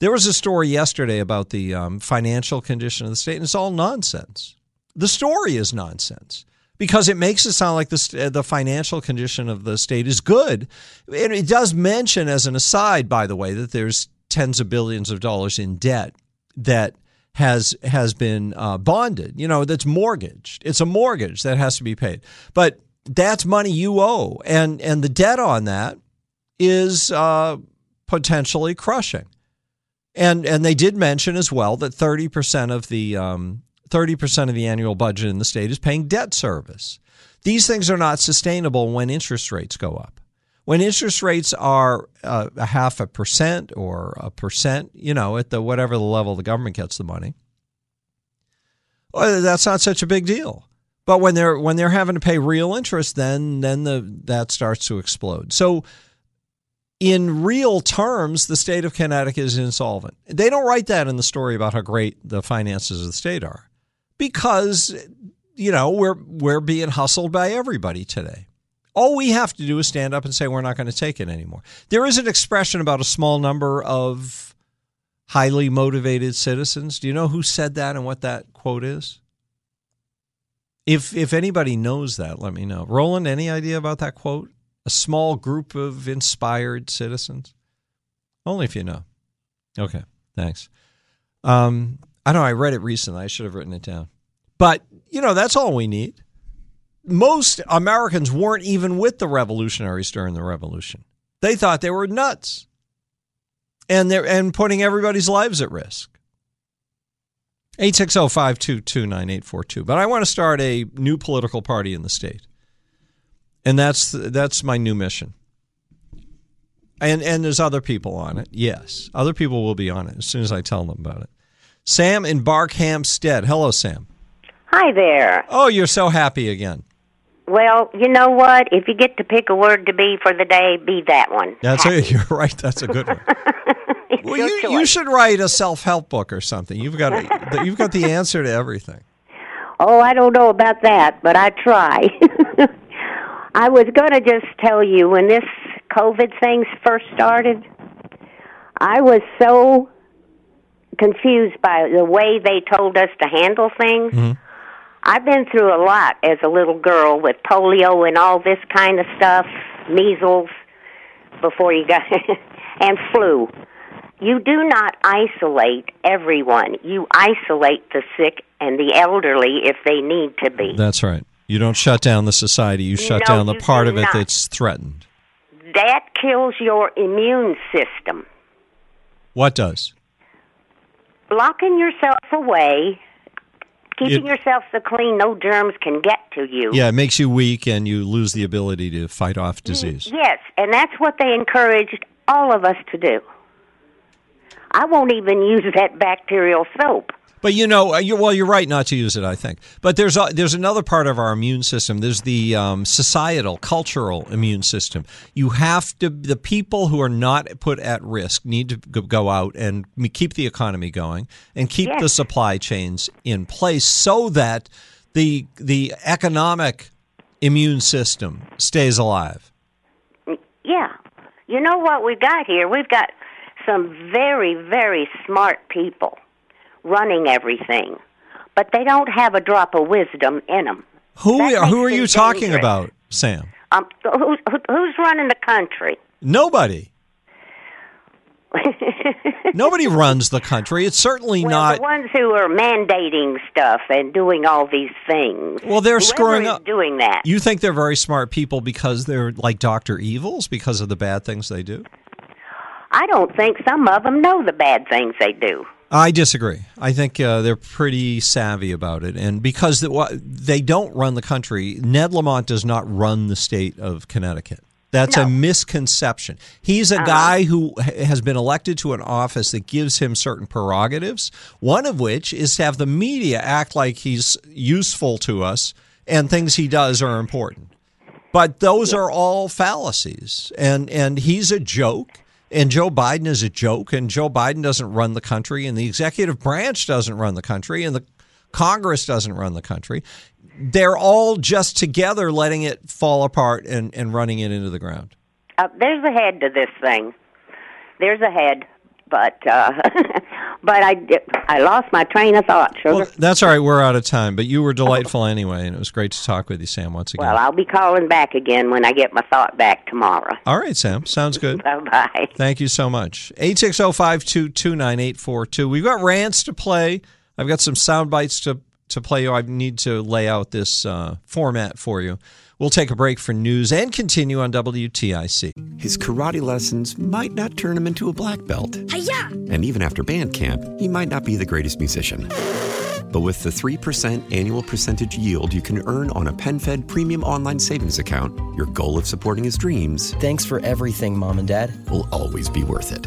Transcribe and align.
There 0.00 0.12
was 0.12 0.26
a 0.26 0.32
story 0.32 0.68
yesterday 0.68 1.18
about 1.18 1.50
the 1.50 1.74
um, 1.74 1.98
financial 1.98 2.60
condition 2.60 3.06
of 3.06 3.10
the 3.10 3.16
state, 3.16 3.36
and 3.36 3.42
it's 3.42 3.54
all 3.54 3.72
nonsense. 3.72 4.54
The 4.94 5.08
story 5.08 5.56
is 5.56 5.74
nonsense 5.74 6.44
because 6.78 7.08
it 7.08 7.16
makes 7.16 7.44
it 7.46 7.52
sound 7.52 7.74
like 7.74 7.88
the, 7.88 8.30
the 8.32 8.44
financial 8.44 9.00
condition 9.00 9.48
of 9.48 9.64
the 9.64 9.76
state 9.76 10.06
is 10.06 10.20
good. 10.20 10.68
And 11.12 11.32
it 11.32 11.48
does 11.48 11.74
mention, 11.74 12.28
as 12.28 12.46
an 12.46 12.54
aside, 12.54 13.08
by 13.08 13.26
the 13.26 13.34
way, 13.34 13.54
that 13.54 13.72
there's 13.72 14.08
tens 14.28 14.60
of 14.60 14.68
billions 14.68 15.10
of 15.10 15.18
dollars 15.18 15.58
in 15.58 15.76
debt 15.76 16.14
that 16.56 16.94
has 17.34 17.76
has 17.82 18.14
been 18.14 18.54
uh, 18.56 18.78
bonded. 18.78 19.38
You 19.38 19.48
know, 19.48 19.64
that's 19.64 19.86
mortgaged. 19.86 20.62
It's 20.64 20.80
a 20.80 20.86
mortgage 20.86 21.42
that 21.42 21.58
has 21.58 21.76
to 21.78 21.84
be 21.84 21.96
paid, 21.96 22.20
but 22.54 22.80
that's 23.04 23.44
money 23.44 23.70
you 23.70 24.00
owe, 24.00 24.40
and 24.44 24.80
and 24.80 25.02
the 25.02 25.08
debt 25.08 25.38
on 25.40 25.64
that 25.64 25.98
is 26.58 27.10
uh, 27.10 27.56
potentially 28.06 28.74
crushing. 28.74 29.26
And 30.18 30.44
and 30.44 30.64
they 30.64 30.74
did 30.74 30.96
mention 30.96 31.36
as 31.36 31.50
well 31.50 31.76
that 31.78 31.94
thirty 31.94 32.28
percent 32.28 32.72
of 32.72 32.88
the 32.88 33.16
um, 33.16 33.62
30% 33.88 34.48
of 34.48 34.54
the 34.54 34.66
annual 34.66 34.94
budget 34.94 35.28
in 35.28 35.38
the 35.38 35.44
state 35.44 35.70
is 35.70 35.78
paying 35.78 36.08
debt 36.08 36.34
service. 36.34 36.98
These 37.42 37.66
things 37.66 37.90
are 37.90 37.96
not 37.96 38.18
sustainable 38.18 38.92
when 38.92 39.10
interest 39.10 39.50
rates 39.52 39.76
go 39.76 39.92
up. 39.92 40.20
When 40.64 40.80
interest 40.82 41.22
rates 41.22 41.54
are 41.54 42.08
uh, 42.22 42.50
a 42.56 42.66
half 42.66 43.00
a 43.00 43.06
percent 43.06 43.72
or 43.74 44.14
a 44.18 44.30
percent, 44.30 44.90
you 44.92 45.14
know, 45.14 45.38
at 45.38 45.48
the 45.48 45.62
whatever 45.62 45.96
the 45.96 46.02
level 46.02 46.36
the 46.36 46.42
government 46.42 46.76
gets 46.76 46.98
the 46.98 47.04
money, 47.04 47.34
well, 49.14 49.40
that's 49.40 49.64
not 49.64 49.80
such 49.80 50.02
a 50.02 50.06
big 50.06 50.26
deal. 50.26 50.68
But 51.06 51.22
when 51.22 51.34
they're 51.34 51.58
when 51.58 51.76
they're 51.76 51.88
having 51.88 52.16
to 52.16 52.20
pay 52.20 52.38
real 52.38 52.74
interest, 52.74 53.16
then 53.16 53.60
then 53.60 53.84
the 53.84 54.04
that 54.24 54.50
starts 54.50 54.86
to 54.88 54.98
explode. 54.98 55.54
So 55.54 55.84
in 57.00 57.42
real 57.42 57.80
terms, 57.80 58.46
the 58.46 58.56
state 58.56 58.84
of 58.84 58.94
Connecticut 58.94 59.44
is 59.44 59.58
insolvent. 59.58 60.16
They 60.26 60.50
don't 60.50 60.66
write 60.66 60.86
that 60.88 61.06
in 61.06 61.16
the 61.16 61.22
story 61.22 61.54
about 61.54 61.74
how 61.74 61.80
great 61.80 62.16
the 62.28 62.42
finances 62.42 63.00
of 63.00 63.06
the 63.06 63.12
state 63.12 63.44
are, 63.44 63.70
because 64.18 64.94
you 65.54 65.70
know 65.70 65.90
we're 65.90 66.16
we're 66.26 66.60
being 66.60 66.88
hustled 66.88 67.30
by 67.30 67.52
everybody 67.52 68.04
today. 68.04 68.46
All 68.94 69.14
we 69.14 69.30
have 69.30 69.52
to 69.54 69.64
do 69.64 69.78
is 69.78 69.86
stand 69.86 70.12
up 70.12 70.24
and 70.24 70.34
say 70.34 70.48
we're 70.48 70.60
not 70.60 70.76
going 70.76 70.88
to 70.88 70.96
take 70.96 71.20
it 71.20 71.28
anymore. 71.28 71.62
There 71.88 72.04
is 72.04 72.18
an 72.18 72.26
expression 72.26 72.80
about 72.80 73.00
a 73.00 73.04
small 73.04 73.38
number 73.38 73.80
of 73.80 74.56
highly 75.28 75.68
motivated 75.68 76.34
citizens. 76.34 76.98
Do 76.98 77.06
you 77.06 77.14
know 77.14 77.28
who 77.28 77.42
said 77.42 77.76
that 77.76 77.94
and 77.94 78.04
what 78.04 78.22
that 78.22 78.52
quote 78.52 78.82
is? 78.82 79.20
If 80.84 81.14
if 81.14 81.32
anybody 81.32 81.76
knows 81.76 82.16
that, 82.16 82.40
let 82.40 82.54
me 82.54 82.66
know. 82.66 82.86
Roland, 82.88 83.28
any 83.28 83.48
idea 83.48 83.76
about 83.76 83.98
that 83.98 84.16
quote? 84.16 84.50
A 84.88 84.90
small 84.90 85.36
group 85.36 85.74
of 85.74 86.08
inspired 86.08 86.88
citizens? 86.88 87.52
Only 88.46 88.64
if 88.64 88.74
you 88.74 88.82
know. 88.82 89.04
Okay, 89.78 90.02
thanks. 90.34 90.70
Um, 91.44 91.98
I 92.24 92.32
know 92.32 92.42
I 92.42 92.52
read 92.52 92.72
it 92.72 92.80
recently. 92.80 93.22
I 93.22 93.26
should 93.26 93.44
have 93.44 93.54
written 93.54 93.74
it 93.74 93.82
down. 93.82 94.08
But, 94.56 94.80
you 95.10 95.20
know, 95.20 95.34
that's 95.34 95.56
all 95.56 95.74
we 95.74 95.88
need. 95.88 96.22
Most 97.04 97.60
Americans 97.68 98.32
weren't 98.32 98.64
even 98.64 98.96
with 98.96 99.18
the 99.18 99.28
revolutionaries 99.28 100.10
during 100.10 100.32
the 100.32 100.42
revolution. 100.42 101.04
They 101.42 101.54
thought 101.54 101.82
they 101.82 101.90
were 101.90 102.06
nuts. 102.06 102.66
And 103.90 104.10
they're 104.10 104.26
and 104.26 104.54
putting 104.54 104.82
everybody's 104.82 105.28
lives 105.28 105.60
at 105.60 105.70
risk. 105.70 106.18
860-522-9842. 107.78 109.84
But 109.84 109.98
I 109.98 110.06
want 110.06 110.22
to 110.22 110.30
start 110.30 110.62
a 110.62 110.86
new 110.94 111.18
political 111.18 111.60
party 111.60 111.92
in 111.92 112.00
the 112.00 112.08
state. 112.08 112.47
And 113.68 113.78
that's 113.78 114.12
that's 114.12 114.64
my 114.64 114.78
new 114.78 114.94
mission. 114.94 115.34
And 117.02 117.22
and 117.22 117.44
there's 117.44 117.60
other 117.60 117.82
people 117.82 118.14
on 118.16 118.38
it. 118.38 118.48
Yes. 118.50 119.10
Other 119.12 119.34
people 119.34 119.62
will 119.62 119.74
be 119.74 119.90
on 119.90 120.08
it 120.08 120.16
as 120.16 120.24
soon 120.24 120.40
as 120.40 120.50
I 120.50 120.62
tell 120.62 120.86
them 120.86 120.96
about 120.98 121.20
it. 121.20 121.28
Sam 121.84 122.24
in 122.24 122.42
Barkhamsted. 122.42 123.44
Hello, 123.44 123.70
Sam. 123.70 124.06
Hi 124.68 124.90
there. 124.92 125.44
Oh, 125.50 125.68
you're 125.68 125.86
so 125.86 126.08
happy 126.08 126.48
again. 126.48 126.82
Well, 127.46 127.90
you 127.92 128.08
know 128.08 128.30
what? 128.30 128.68
If 128.72 128.88
you 128.88 128.94
get 128.94 129.18
to 129.18 129.24
pick 129.24 129.50
a 129.50 129.54
word 129.54 129.84
to 129.84 129.92
be 129.92 130.16
for 130.22 130.32
the 130.32 130.46
day, 130.46 130.78
be 130.78 131.02
that 131.06 131.30
one. 131.30 131.54
That's 131.60 131.84
a, 131.84 132.00
you're 132.10 132.24
right. 132.30 132.56
That's 132.56 132.80
a 132.80 132.86
good 132.86 133.06
one. 133.06 133.20
Well, 134.24 134.36
you, 134.36 134.62
choice. 134.62 134.70
you 134.72 134.84
should 134.84 135.06
write 135.06 135.40
a 135.40 135.48
self-help 135.48 136.10
book 136.10 136.32
or 136.32 136.40
something. 136.40 136.78
You've 136.78 136.98
got 136.98 137.12
a, 137.12 137.62
you've 137.64 137.78
got 137.78 137.92
the 137.92 138.10
answer 138.10 138.42
to 138.42 138.50
everything. 138.50 139.00
Oh, 139.80 140.00
I 140.00 140.12
don't 140.12 140.34
know 140.34 140.48
about 140.48 140.82
that, 140.82 141.22
but 141.22 141.36
I 141.36 141.50
try. 141.50 142.08
I 143.58 143.70
was 143.70 143.86
going 143.92 144.12
to 144.12 144.20
just 144.20 144.46
tell 144.64 144.84
you 144.84 145.08
when 145.08 145.26
this 145.26 145.42
COVID 145.90 146.30
thing 146.38 146.64
first 146.86 147.06
started, 147.12 147.64
I 148.78 149.00
was 149.00 149.20
so 149.42 149.88
confused 150.96 151.60
by 151.60 151.90
the 151.92 152.04
way 152.04 152.38
they 152.38 152.60
told 152.72 152.96
us 152.96 153.08
to 153.20 153.28
handle 153.28 153.68
things. 153.76 154.12
Mm-hmm. 154.12 154.32
I've 155.02 155.24
been 155.24 155.46
through 155.50 155.74
a 155.74 155.82
lot 155.84 156.18
as 156.22 156.38
a 156.44 156.48
little 156.48 156.78
girl 156.78 157.20
with 157.20 157.34
polio 157.50 158.06
and 158.06 158.16
all 158.16 158.38
this 158.38 158.58
kind 158.72 159.00
of 159.00 159.06
stuff, 159.16 159.46
measles 159.90 160.50
before 161.40 161.72
you 161.72 161.84
got 161.84 162.02
and 162.80 162.96
flu. 163.12 163.48
You 164.20 164.38
do 164.38 164.68
not 164.68 164.96
isolate 165.02 165.86
everyone. 166.04 166.76
You 166.84 167.08
isolate 167.12 167.90
the 167.92 168.02
sick 168.16 168.44
and 168.60 168.78
the 168.78 168.94
elderly 168.94 169.62
if 169.64 169.76
they 169.84 170.00
need 170.00 170.36
to 170.44 170.50
be. 170.52 170.74
That's 170.76 171.02
right. 171.02 171.24
You 171.48 171.58
don't 171.58 171.74
shut 171.76 172.02
down 172.02 172.26
the 172.26 172.32
society. 172.32 172.84
You 172.84 172.96
shut 172.96 173.22
No, 173.26 173.36
down 173.36 173.46
the 173.46 173.54
part 173.54 173.86
do 173.86 173.92
of 173.92 173.96
it 173.96 174.02
not. 174.02 174.12
that's 174.12 174.46
threatened. 174.48 175.06
That 175.74 176.04
kills 176.20 176.54
your 176.60 176.92
immune 176.96 177.56
system. 177.72 178.26
What 179.32 179.54
does? 179.54 179.94
Locking 181.30 181.78
yourself 181.78 182.18
away, 182.32 183.00
keeping 183.98 184.26
It- 184.26 184.28
yourself 184.28 184.64
so 184.72 184.80
clean 184.80 185.16
no 185.16 185.34
germs 185.36 185.74
can 185.80 186.00
get 186.02 186.18
to 186.34 186.44
you. 186.50 186.70
Yeah, 186.74 186.88
it 186.88 186.92
makes 186.92 187.18
you 187.18 187.30
weak 187.30 187.66
and 187.66 187.88
you 187.88 188.04
lose 188.04 188.34
the 188.34 188.44
ability 188.44 188.90
to 188.90 189.08
fight 189.08 189.38
off 189.38 189.62
disease. 189.62 190.10
Yes, 190.12 190.38
and 190.58 190.72
that's 190.72 190.92
what 190.98 191.16
they 191.18 191.32
encouraged 191.32 192.04
all 192.28 192.52
of 192.54 192.64
us 192.64 192.76
to 192.92 192.98
do. 192.98 193.20
I 194.72 194.84
won't 194.84 195.12
even 195.12 195.42
use 195.42 195.64
that 195.74 195.98
bacterial 195.98 196.66
soap. 196.80 197.12
But 197.40 197.54
you 197.54 197.66
know, 197.66 197.94
uh, 197.94 197.98
you, 197.98 198.16
well, 198.16 198.32
you're 198.32 198.46
right 198.46 198.68
not 198.68 198.86
to 198.88 198.96
use 198.96 199.16
it. 199.16 199.24
I 199.24 199.34
think, 199.34 199.58
but 199.80 199.96
there's 199.96 200.16
a, 200.16 200.28
there's 200.32 200.54
another 200.54 200.82
part 200.82 201.06
of 201.06 201.18
our 201.18 201.32
immune 201.32 201.62
system. 201.62 201.98
There's 201.98 202.22
the 202.22 202.56
um, 202.56 202.84
societal, 202.84 203.58
cultural 203.58 204.26
immune 204.30 204.62
system. 204.62 205.04
You 205.34 205.50
have 205.50 205.98
to. 205.98 206.10
The 206.10 206.36
people 206.36 206.88
who 206.88 207.00
are 207.00 207.08
not 207.08 207.48
put 207.60 207.78
at 207.78 208.02
risk 208.02 208.44
need 208.44 208.68
to 208.70 208.76
go- 208.76 209.28
out 209.28 209.56
and 209.56 209.84
keep 210.12 210.34
the 210.34 210.46
economy 210.46 210.90
going 210.90 211.28
and 211.54 211.68
keep 211.68 211.90
the 211.98 212.08
supply 212.08 212.56
chains 212.56 213.10
in 213.24 213.46
place 213.46 213.84
so 213.84 214.28
that 214.30 214.68
the 215.12 215.46
the 215.56 215.94
economic 216.04 216.90
immune 217.40 217.80
system 217.80 218.42
stays 218.58 218.98
alive. 218.98 219.52
Yeah. 220.64 220.92
You 221.46 221.60
know 221.60 221.78
what 221.78 222.04
we've 222.04 222.20
got 222.20 222.46
here? 222.46 222.68
We've 222.68 222.88
got 222.88 223.10
some 223.64 224.10
very, 224.12 224.54
very 224.54 225.08
smart 225.26 225.68
people 225.68 226.18
running 226.82 227.26
everything, 227.26 227.96
but 228.54 228.68
they 228.72 228.84
don't 228.84 229.08
have 229.08 229.34
a 229.34 229.40
drop 229.40 229.74
of 229.74 229.88
wisdom 229.88 230.42
in 230.48 230.64
them. 230.64 230.84
Who 231.18 231.38
That 231.38 231.68
who 231.68 231.84
are 231.84 231.90
you 231.90 232.04
it 232.04 232.10
talking 232.10 232.54
about, 232.54 232.92
Sam? 233.10 233.48
Um, 233.72 233.86
who's, 234.02 234.38
who's 234.68 234.94
running 234.98 235.28
the 235.28 235.36
country? 235.44 235.96
Nobody. 236.20 236.92
Nobody 239.54 239.86
runs 239.86 240.30
the 240.30 240.40
country. 240.40 240.86
It's 240.86 240.96
certainly 240.96 241.42
well, 241.42 241.50
not. 241.50 241.76
the 241.76 241.82
ones 241.82 242.08
who 242.12 242.30
are 242.32 242.48
mandating 242.48 243.36
stuff 243.50 243.82
and 243.90 244.12
doing 244.12 244.46
all 244.46 244.66
these 244.66 244.90
things. 245.06 245.60
Well, 245.64 245.80
they're 245.80 245.94
Whoever 245.94 246.00
screwing 246.00 246.46
up. 246.46 246.64
doing 246.64 246.98
that. 246.98 247.22
You 247.24 247.40
think 247.40 247.60
they're 247.60 247.72
very 247.72 247.96
smart 247.96 248.30
people 248.30 248.60
because 248.60 249.04
they're 249.04 249.32
like 249.32 249.58
Doctor 249.58 249.98
Evils 249.98 250.48
because 250.48 250.80
of 250.80 250.88
the 250.88 250.96
bad 250.96 251.24
things 251.24 251.48
they 251.48 251.62
do? 251.62 251.84
I 252.90 253.06
don't 253.06 253.34
think 253.36 253.58
some 253.68 253.86
of 253.86 254.02
them 254.02 254.22
know 254.22 254.42
the 254.42 254.52
bad 254.52 254.88
things 254.88 255.14
they 255.20 255.32
do. 255.32 255.66
I 255.90 256.10
disagree. 256.10 256.60
I 256.76 256.92
think 256.92 257.18
uh, 257.18 257.40
they're 257.40 257.56
pretty 257.56 258.20
savvy 258.20 258.72
about 258.72 259.02
it, 259.02 259.16
and 259.16 259.42
because 259.42 259.80
they 259.80 260.60
don't 260.60 260.94
run 260.94 261.14
the 261.14 261.22
country, 261.22 261.78
Ned 261.82 262.12
Lamont 262.12 262.46
does 262.46 262.64
not 262.64 262.84
run 262.94 263.28
the 263.28 263.36
state 263.36 263.78
of 263.78 264.06
Connecticut. 264.06 264.60
That's 264.90 265.18
a 265.18 265.28
misconception. 265.28 266.38
He's 266.62 266.90
a 266.90 266.96
guy 266.96 267.42
who 267.42 267.74
has 267.78 268.22
been 268.22 268.36
elected 268.36 268.78
to 268.78 268.94
an 268.94 269.02
office 269.02 269.50
that 269.50 269.66
gives 269.66 269.98
him 269.98 270.14
certain 270.14 270.46
prerogatives. 270.46 271.30
One 271.60 271.84
of 271.84 272.00
which 272.00 272.32
is 272.32 272.56
to 272.56 272.64
have 272.64 272.78
the 272.78 272.86
media 272.86 273.38
act 273.38 273.76
like 273.76 273.98
he's 273.98 274.38
useful 274.48 275.18
to 275.18 275.42
us, 275.42 275.74
and 276.06 276.30
things 276.30 276.54
he 276.54 276.68
does 276.68 277.02
are 277.02 277.20
important. 277.20 277.68
But 278.32 278.60
those 278.60 278.94
are 278.94 279.10
all 279.10 279.48
fallacies, 279.48 280.52
and 280.56 280.88
and 280.90 281.18
he's 281.18 281.52
a 281.52 281.60
joke. 281.60 282.20
And 282.50 282.70
Joe 282.70 282.90
Biden 282.90 283.26
is 283.26 283.42
a 283.42 283.50
joke, 283.50 283.92
and 283.92 284.08
Joe 284.08 284.30
Biden 284.30 284.62
doesn't 284.62 284.92
run 284.92 285.12
the 285.12 285.20
country, 285.20 285.66
and 285.66 285.76
the 285.76 285.86
executive 285.86 286.38
branch 286.38 286.86
doesn't 286.86 287.16
run 287.16 287.34
the 287.34 287.42
country, 287.42 287.84
and 287.84 287.94
the 287.94 288.04
Congress 288.52 289.04
doesn't 289.04 289.34
run 289.34 289.52
the 289.52 289.62
country. 289.62 290.02
They're 290.58 290.96
all 290.96 291.36
just 291.36 291.76
together 291.76 292.32
letting 292.32 292.62
it 292.62 292.88
fall 292.88 293.24
apart 293.24 293.66
and, 293.66 293.94
and 293.94 294.12
running 294.14 294.38
it 294.38 294.50
into 294.50 294.70
the 294.70 294.78
ground. 294.78 295.14
Uh, 295.58 295.68
there's 295.78 296.02
a 296.04 296.12
head 296.12 296.40
to 296.40 296.48
this 296.48 296.70
thing. 296.80 297.14
There's 298.00 298.20
a 298.22 298.30
head, 298.30 298.64
but 299.10 299.46
uh, 299.46 299.72
but 300.62 300.82
I 300.82 300.96
I 301.48 301.60
lost 301.60 301.88
my 301.92 302.04
train 302.04 302.34
of 302.34 302.44
thought, 302.46 302.76
sugar. 302.76 302.94
Well, 302.94 303.06
that's 303.18 303.42
all 303.42 303.48
right. 303.48 303.58
We're 303.58 303.82
out 303.82 303.96
of 303.96 304.04
time, 304.04 304.36
but 304.36 304.46
you 304.46 304.62
were 304.62 304.74
delightful 304.74 305.24
anyway, 305.24 305.66
and 305.66 305.74
it 305.74 305.78
was 305.78 305.90
great 305.90 306.12
to 306.12 306.24
talk 306.24 306.48
with 306.48 306.60
you, 306.60 306.66
Sam, 306.66 306.92
once 306.92 307.14
again. 307.14 307.26
Well, 307.26 307.36
I'll 307.36 307.52
be 307.52 307.64
calling 307.64 308.08
back 308.08 308.34
again 308.34 308.70
when 308.70 308.84
I 308.84 308.92
get 308.92 309.12
my 309.12 309.22
thought 309.30 309.56
back 309.56 309.86
tomorrow. 309.86 310.34
all 310.46 310.58
right, 310.58 310.76
Sam. 310.76 311.06
Sounds 311.06 311.38
good. 311.38 311.62
Bye 311.64 311.80
bye. 311.80 312.28
Thank 312.36 312.60
you 312.60 312.68
so 312.68 312.90
much. 312.90 313.32
860-522-9842. 313.36 315.70
We've 315.70 315.84
got 315.84 316.02
rants 316.02 316.42
to 316.44 316.52
play. 316.52 317.00
I've 317.36 317.48
got 317.48 317.60
some 317.60 317.74
sound 317.74 318.10
bites 318.10 318.40
to, 318.40 318.60
to 318.88 319.00
play 319.00 319.22
you. 319.22 319.32
I 319.32 319.42
need 319.42 319.78
to 319.80 320.02
lay 320.02 320.28
out 320.28 320.50
this 320.50 320.84
uh, 320.84 321.16
format 321.24 321.78
for 321.78 322.02
you. 322.02 322.18
We'll 322.58 322.70
take 322.70 322.90
a 322.90 322.96
break 322.96 323.20
for 323.20 323.32
news 323.32 323.72
and 323.72 323.92
continue 323.92 324.40
on 324.40 324.50
WTIC. 324.50 325.80
His 325.80 325.96
karate 325.96 326.42
lessons 326.42 326.98
might 326.98 327.32
not 327.32 327.56
turn 327.56 327.76
him 327.76 327.86
into 327.86 328.08
a 328.08 328.12
black 328.12 328.44
belt. 328.46 328.74
Hiya! 328.90 329.28
And 329.48 329.64
even 329.64 329.80
after 329.80 330.02
band 330.02 330.32
camp, 330.32 330.64
he 330.76 330.88
might 330.88 331.08
not 331.08 331.22
be 331.24 331.36
the 331.36 331.46
greatest 331.46 331.78
musician. 331.78 332.26
But 333.12 333.20
with 333.20 333.44
the 333.44 333.50
3% 333.50 334.34
annual 334.34 334.64
percentage 334.64 335.16
yield 335.16 335.54
you 335.54 335.62
can 335.62 335.86
earn 335.86 336.10
on 336.10 336.26
a 336.26 336.32
PenFed 336.32 336.88
premium 336.88 337.22
online 337.22 337.60
savings 337.60 338.00
account, 338.00 338.36
your 338.56 338.66
goal 338.66 338.98
of 338.98 339.06
supporting 339.06 339.44
his 339.44 339.56
dreams 339.56 340.14
Thanks 340.14 340.44
for 340.44 340.58
everything, 340.60 341.16
Mom 341.16 341.38
and 341.38 341.46
Dad. 341.46 341.72
will 341.88 342.08
always 342.10 342.48
be 342.48 342.64
worth 342.64 342.90
it. 342.90 343.06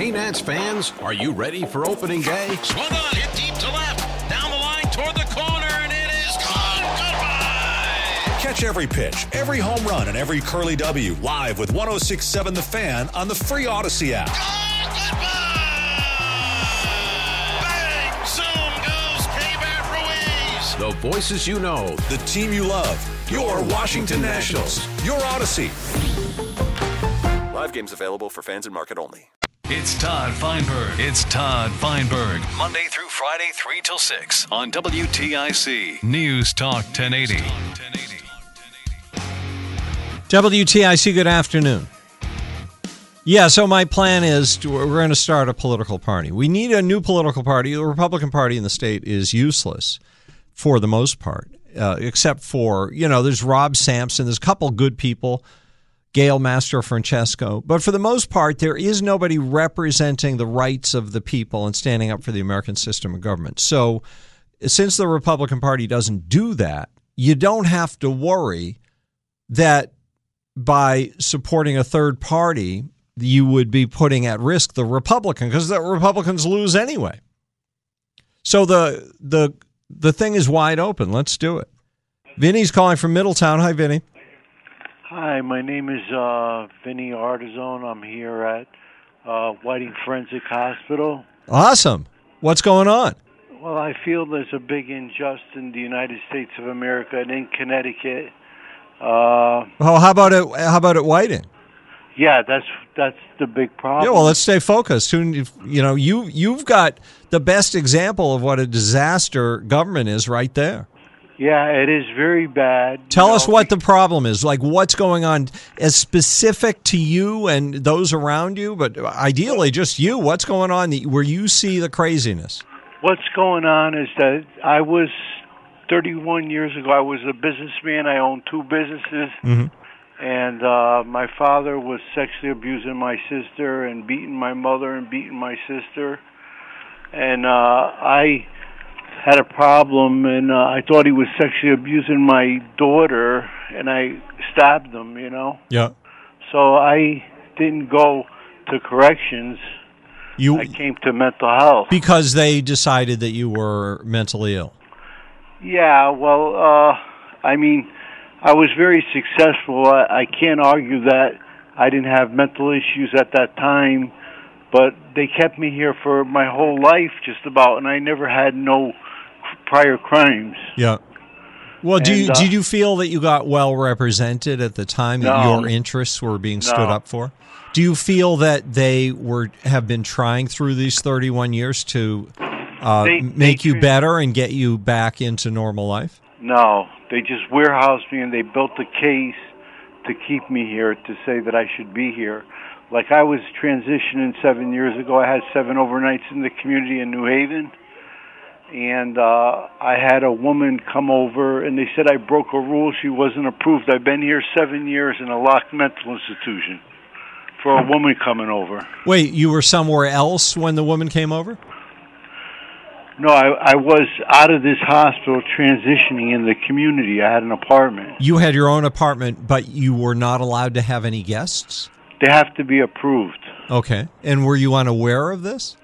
Hey, 0.00 0.10
Nats 0.10 0.40
fans, 0.40 0.94
are 1.02 1.12
you 1.12 1.30
ready 1.30 1.66
for 1.66 1.86
opening 1.86 2.22
day? 2.22 2.56
Swung 2.62 2.86
on, 2.86 3.14
hit 3.14 3.28
deep 3.36 3.52
to 3.56 3.70
left, 3.70 4.30
down 4.30 4.50
the 4.50 4.56
line 4.56 4.84
toward 4.84 5.14
the 5.14 5.26
corner, 5.28 5.66
and 5.66 5.92
it 5.92 6.10
is 6.26 6.36
gone. 6.38 6.80
Goodbye. 6.96 8.38
Catch 8.40 8.64
every 8.64 8.86
pitch, 8.86 9.26
every 9.32 9.58
home 9.58 9.84
run, 9.84 10.08
and 10.08 10.16
every 10.16 10.40
Curly 10.40 10.74
W 10.74 11.16
live 11.16 11.58
with 11.58 11.70
1067 11.72 12.54
The 12.54 12.62
Fan 12.62 13.10
on 13.10 13.28
the 13.28 13.34
free 13.34 13.66
Odyssey 13.66 14.14
app. 14.14 14.28
Bang! 17.60 18.24
Zoom 18.24 18.72
goes 18.80 19.26
Keibert 19.36 19.84
Ruiz. 19.92 20.76
The 20.76 20.96
voices 21.10 21.46
you 21.46 21.60
know, 21.60 21.94
The 22.08 22.16
team 22.24 22.54
you 22.54 22.66
love, 22.66 22.98
your 23.30 23.62
Washington 23.64 24.22
Nationals, 24.22 24.80
your 25.04 25.22
Odyssey. 25.24 25.70
Live 27.52 27.74
games 27.74 27.92
available 27.92 28.30
for 28.30 28.40
fans 28.40 28.64
and 28.64 28.72
market 28.72 28.96
only. 28.96 29.28
It's 29.72 29.96
Todd 29.96 30.32
Feinberg. 30.32 30.98
It's 30.98 31.22
Todd 31.22 31.70
Feinberg. 31.70 32.42
Monday 32.58 32.86
through 32.90 33.06
Friday, 33.06 33.50
3 33.54 33.80
till 33.84 33.98
6 33.98 34.48
on 34.50 34.72
WTIC 34.72 36.02
News 36.02 36.52
Talk 36.52 36.84
1080. 36.86 37.36
WTIC, 40.28 41.14
good 41.14 41.28
afternoon. 41.28 41.86
Yeah, 43.22 43.46
so 43.46 43.68
my 43.68 43.84
plan 43.84 44.24
is 44.24 44.56
to, 44.56 44.70
we're 44.72 44.86
going 44.86 45.10
to 45.10 45.14
start 45.14 45.48
a 45.48 45.54
political 45.54 46.00
party. 46.00 46.32
We 46.32 46.48
need 46.48 46.72
a 46.72 46.82
new 46.82 47.00
political 47.00 47.44
party. 47.44 47.72
The 47.72 47.86
Republican 47.86 48.32
Party 48.32 48.56
in 48.56 48.64
the 48.64 48.70
state 48.70 49.04
is 49.04 49.32
useless 49.32 50.00
for 50.52 50.80
the 50.80 50.88
most 50.88 51.20
part, 51.20 51.48
uh, 51.78 51.94
except 52.00 52.42
for, 52.42 52.92
you 52.92 53.06
know, 53.06 53.22
there's 53.22 53.44
Rob 53.44 53.76
Sampson, 53.76 54.26
there's 54.26 54.38
a 54.38 54.40
couple 54.40 54.68
good 54.72 54.98
people, 54.98 55.44
Gale 56.12 56.40
Mastrofrancesco. 56.40 57.62
But 57.64 57.82
for 57.82 57.92
the 57.92 57.98
most 57.98 58.30
part, 58.30 58.58
there 58.58 58.76
is 58.76 59.00
nobody 59.00 59.38
representing 59.38 60.36
the 60.36 60.46
rights 60.46 60.94
of 60.94 61.12
the 61.12 61.20
people 61.20 61.66
and 61.66 61.76
standing 61.76 62.10
up 62.10 62.22
for 62.22 62.32
the 62.32 62.40
American 62.40 62.76
system 62.76 63.14
of 63.14 63.20
government. 63.20 63.60
So 63.60 64.02
since 64.66 64.96
the 64.96 65.08
Republican 65.08 65.60
Party 65.60 65.86
doesn't 65.86 66.28
do 66.28 66.54
that, 66.54 66.90
you 67.16 67.34
don't 67.34 67.66
have 67.66 67.98
to 68.00 68.10
worry 68.10 68.78
that 69.48 69.92
by 70.56 71.12
supporting 71.18 71.76
a 71.76 71.84
third 71.84 72.20
party, 72.20 72.84
you 73.16 73.46
would 73.46 73.70
be 73.70 73.86
putting 73.86 74.26
at 74.26 74.40
risk 74.40 74.74
the 74.74 74.84
Republican 74.84 75.48
because 75.48 75.68
the 75.68 75.80
Republicans 75.80 76.46
lose 76.46 76.74
anyway. 76.74 77.20
So 78.42 78.64
the 78.64 79.12
the 79.20 79.52
the 79.88 80.12
thing 80.12 80.34
is 80.34 80.48
wide 80.48 80.78
open. 80.78 81.12
Let's 81.12 81.36
do 81.36 81.58
it. 81.58 81.68
Vinny's 82.36 82.70
calling 82.70 82.96
from 82.96 83.12
Middletown. 83.12 83.60
Hi, 83.60 83.72
Vinny. 83.72 84.02
Hi, 85.10 85.40
my 85.40 85.60
name 85.60 85.88
is 85.88 86.02
uh, 86.12 86.68
Vinny 86.84 87.10
Artizone. 87.10 87.82
I'm 87.84 88.00
here 88.00 88.44
at 88.44 88.68
uh, 89.28 89.54
Whiting 89.64 89.92
Forensic 90.04 90.42
Hospital. 90.44 91.24
Awesome. 91.48 92.06
What's 92.40 92.62
going 92.62 92.86
on? 92.86 93.16
Well, 93.60 93.76
I 93.76 93.92
feel 94.04 94.24
there's 94.24 94.52
a 94.52 94.60
big 94.60 94.88
injustice 94.88 95.40
in 95.56 95.72
the 95.72 95.80
United 95.80 96.20
States 96.28 96.52
of 96.58 96.68
America 96.68 97.18
and 97.20 97.30
in 97.30 97.48
Connecticut. 97.48 98.26
Uh, 99.00 99.66
Oh, 99.80 99.98
how 99.98 100.12
about 100.12 100.32
it? 100.32 100.46
How 100.60 100.76
about 100.76 100.96
at 100.96 101.04
Whiting? 101.04 101.44
yeah, 102.16 102.42
that's 102.46 102.66
that's 102.96 103.18
the 103.40 103.48
big 103.48 103.76
problem. 103.78 104.04
Yeah, 104.04 104.12
well, 104.12 104.24
let's 104.24 104.38
stay 104.38 104.60
focused. 104.60 105.12
You 105.12 105.44
know, 105.64 105.96
you 105.96 106.24
you've 106.26 106.64
got 106.64 107.00
the 107.30 107.40
best 107.40 107.74
example 107.74 108.32
of 108.34 108.42
what 108.42 108.60
a 108.60 108.66
disaster 108.66 109.58
government 109.58 110.08
is 110.08 110.28
right 110.28 110.54
there. 110.54 110.86
Yeah, 111.40 111.68
it 111.68 111.88
is 111.88 112.04
very 112.14 112.46
bad. 112.46 113.00
Tell 113.08 113.28
You 113.28 113.34
us 113.36 113.48
know, 113.48 113.54
what 113.54 113.70
the 113.70 113.78
problem 113.78 114.26
is. 114.26 114.44
Like 114.44 114.60
what's 114.62 114.94
going 114.94 115.24
on 115.24 115.48
as 115.80 115.96
specific 115.96 116.84
to 116.84 116.98
you 116.98 117.48
and 117.48 117.72
those 117.72 118.12
around 118.12 118.58
you, 118.58 118.76
but 118.76 118.98
ideally 118.98 119.70
just 119.70 119.98
you. 119.98 120.18
What's 120.18 120.44
going 120.44 120.70
on 120.70 120.92
where 120.92 121.22
you 121.22 121.48
see 121.48 121.78
the 121.78 121.88
craziness? 121.88 122.62
What's 123.00 123.26
going 123.34 123.64
on 123.64 123.94
is 123.96 124.08
that 124.18 124.44
I 124.62 124.82
was 124.82 125.08
31 125.88 126.50
years 126.50 126.76
ago. 126.76 126.90
I 126.90 127.00
was 127.00 127.20
a 127.26 127.32
businessman. 127.32 128.06
I 128.06 128.18
owned 128.18 128.42
two 128.50 128.62
businesses. 128.64 129.30
Mm-hmm. 129.42 130.22
and 130.22 130.62
uh 130.62 131.02
my 131.06 131.26
father 131.38 131.80
was 131.80 132.00
sexually 132.14 132.52
abusing 132.52 132.96
my 132.96 133.16
sister 133.30 133.86
and 133.86 134.06
beating 134.06 134.34
my 134.36 134.52
mother 134.52 134.94
and 134.94 135.08
beating 135.08 135.34
my 135.34 135.54
sister 135.66 136.20
and 137.14 137.46
uh 137.46 137.48
i 137.48 138.46
had 139.24 139.38
a 139.38 139.44
problem 139.44 140.24
and 140.24 140.50
uh, 140.50 140.54
i 140.54 140.80
thought 140.86 141.04
he 141.06 141.12
was 141.12 141.26
sexually 141.40 141.72
abusing 141.74 142.20
my 142.20 142.58
daughter 142.78 143.48
and 143.74 143.88
i 143.90 144.10
stabbed 144.52 144.92
him 144.94 145.18
you 145.18 145.30
know 145.30 145.58
Yeah. 145.68 145.90
so 146.52 146.76
i 146.76 147.22
didn't 147.58 147.90
go 147.90 148.24
to 148.70 148.80
corrections 148.80 149.58
You 150.36 150.58
i 150.58 150.66
came 150.66 150.96
to 151.02 151.12
mental 151.12 151.48
health 151.48 151.88
because 151.90 152.32
they 152.32 152.60
decided 152.60 153.20
that 153.20 153.30
you 153.30 153.50
were 153.50 154.00
mentally 154.04 154.54
ill. 154.56 154.72
Yeah, 155.62 156.08
well, 156.08 156.56
uh, 156.56 157.46
I 157.46 157.56
mean, 157.56 157.86
I 158.40 158.54
was 158.54 158.70
very 158.78 159.04
successful. 159.12 159.86
I, 159.86 160.22
I 160.22 160.24
can't 160.24 160.58
argue 160.58 161.04
that 161.04 161.32
I 161.76 161.90
didn't 161.90 162.10
have 162.10 162.32
mental 162.32 162.70
issues 162.70 163.10
at 163.14 163.32
that 163.32 163.56
time, 163.56 164.10
but 164.72 164.94
they 165.14 165.26
kept 165.40 165.58
me 165.58 165.70
here 165.70 165.94
for 166.02 166.24
my 166.24 166.48
whole 166.48 166.80
life, 166.80 167.10
just 167.24 167.44
about, 167.46 167.78
and 167.78 167.86
I 167.88 167.98
never 167.98 168.28
had 168.28 168.54
no 168.54 168.92
prior 169.66 169.98
crimes. 169.98 170.56
Yeah. 170.76 170.98
Well, 171.82 171.98
do 171.98 172.12
And, 172.12 172.20
you 172.20 172.30
uh, 172.30 172.34
did 172.34 172.52
you 172.52 172.62
feel 172.62 172.96
that 172.96 173.08
you 173.08 173.20
got 173.20 173.46
well 173.46 173.74
represented 173.74 174.60
at 174.60 174.74
the 174.74 174.84
time 174.84 175.20
that 175.22 175.44
No. 175.44 175.60
your 175.60 175.68
interests 175.68 176.20
were 176.20 176.38
being 176.38 176.60
stood 176.60 176.88
No. 176.88 176.94
up 176.94 177.08
for? 177.08 177.32
Do 177.72 177.80
you 177.82 177.94
feel 177.94 178.36
that 178.38 178.74
they 178.74 179.12
were 179.12 179.50
have 179.64 179.86
been 179.86 180.02
trying 180.02 180.46
through 180.48 180.74
these 180.74 181.00
31 181.00 181.52
years 181.52 181.84
to 181.84 182.28
uh, 182.82 183.04
They- 183.04 183.20
make 183.20 183.62
they 183.62 183.68
you 183.68 183.80
better 183.80 184.18
and 184.18 184.34
get 184.34 184.50
you 184.52 184.76
back 184.76 185.20
into 185.22 185.50
normal 185.50 185.86
life? 185.88 186.20
No, 186.40 186.86
they 187.10 187.20
just 187.20 187.50
warehoused 187.50 188.04
me 188.12 188.20
and 188.20 188.32
they 188.32 188.42
built 188.42 188.72
a 188.78 188.84
case 188.84 189.34
to 190.06 190.14
keep 190.26 190.50
me 190.50 190.66
here 190.66 190.94
to 190.94 191.14
say 191.26 191.40
that 191.40 191.54
I 191.54 191.70
should 191.76 191.92
be 191.94 192.12
here. 192.12 192.42
Like 192.92 193.12
I 193.12 193.22
was 193.22 193.40
transitioning 193.62 194.34
seven 194.42 194.72
years 194.72 194.98
ago. 194.98 195.18
I 195.18 195.30
had 195.30 195.42
seven 195.54 195.76
overnights 195.76 196.30
in 196.32 196.42
the 196.42 196.50
community 196.62 197.00
in 197.00 197.10
New 197.10 197.26
Haven. 197.26 197.70
And 198.72 199.18
uh, 199.18 199.68
I 199.80 199.96
had 200.00 200.22
a 200.22 200.32
woman 200.32 200.80
come 200.92 201.10
over 201.10 201.64
and 201.64 201.76
they 201.76 201.88
said 201.96 202.06
I 202.08 202.16
broke 202.16 202.52
a 202.52 202.58
rule. 202.58 202.92
She 203.02 203.08
wasn't 203.08 203.46
approved. 203.46 203.90
I've 203.90 204.04
been 204.04 204.22
here 204.22 204.42
seven 204.56 204.86
years 204.86 205.16
in 205.20 205.28
a 205.28 205.40
locked 205.40 205.72
mental 205.72 206.12
institution 206.16 206.80
for 207.62 207.78
a 207.78 207.86
woman 207.88 208.14
coming 208.24 208.48
over. 208.48 208.86
Wait, 209.06 209.32
you 209.32 209.50
were 209.50 209.62
somewhere 209.62 210.06
else 210.06 210.56
when 210.56 210.74
the 210.74 210.84
woman 210.84 211.08
came 211.08 211.32
over? 211.32 211.58
No, 213.18 213.28
I, 213.28 213.72
I 213.72 213.74
was 213.76 214.08
out 214.28 214.50
of 214.50 214.62
this 214.62 214.78
hospital 214.80 215.42
transitioning 215.58 216.34
in 216.34 216.46
the 216.46 216.54
community. 216.66 217.20
I 217.20 217.30
had 217.30 217.42
an 217.42 217.52
apartment. 217.52 218.20
You 218.20 218.38
had 218.38 218.54
your 218.54 218.68
own 218.68 218.84
apartment, 218.86 219.46
but 219.46 219.68
you 219.68 219.94
were 219.94 220.14
not 220.14 220.40
allowed 220.40 220.74
to 220.74 220.80
have 220.80 221.04
any 221.04 221.22
guests? 221.22 221.90
They 222.20 222.30
have 222.30 222.54
to 222.56 222.64
be 222.64 222.80
approved. 222.80 223.38
Okay. 223.70 224.08
And 224.22 224.44
were 224.44 224.56
you 224.56 224.74
unaware 224.74 225.30
of 225.30 225.42
this? 225.42 225.76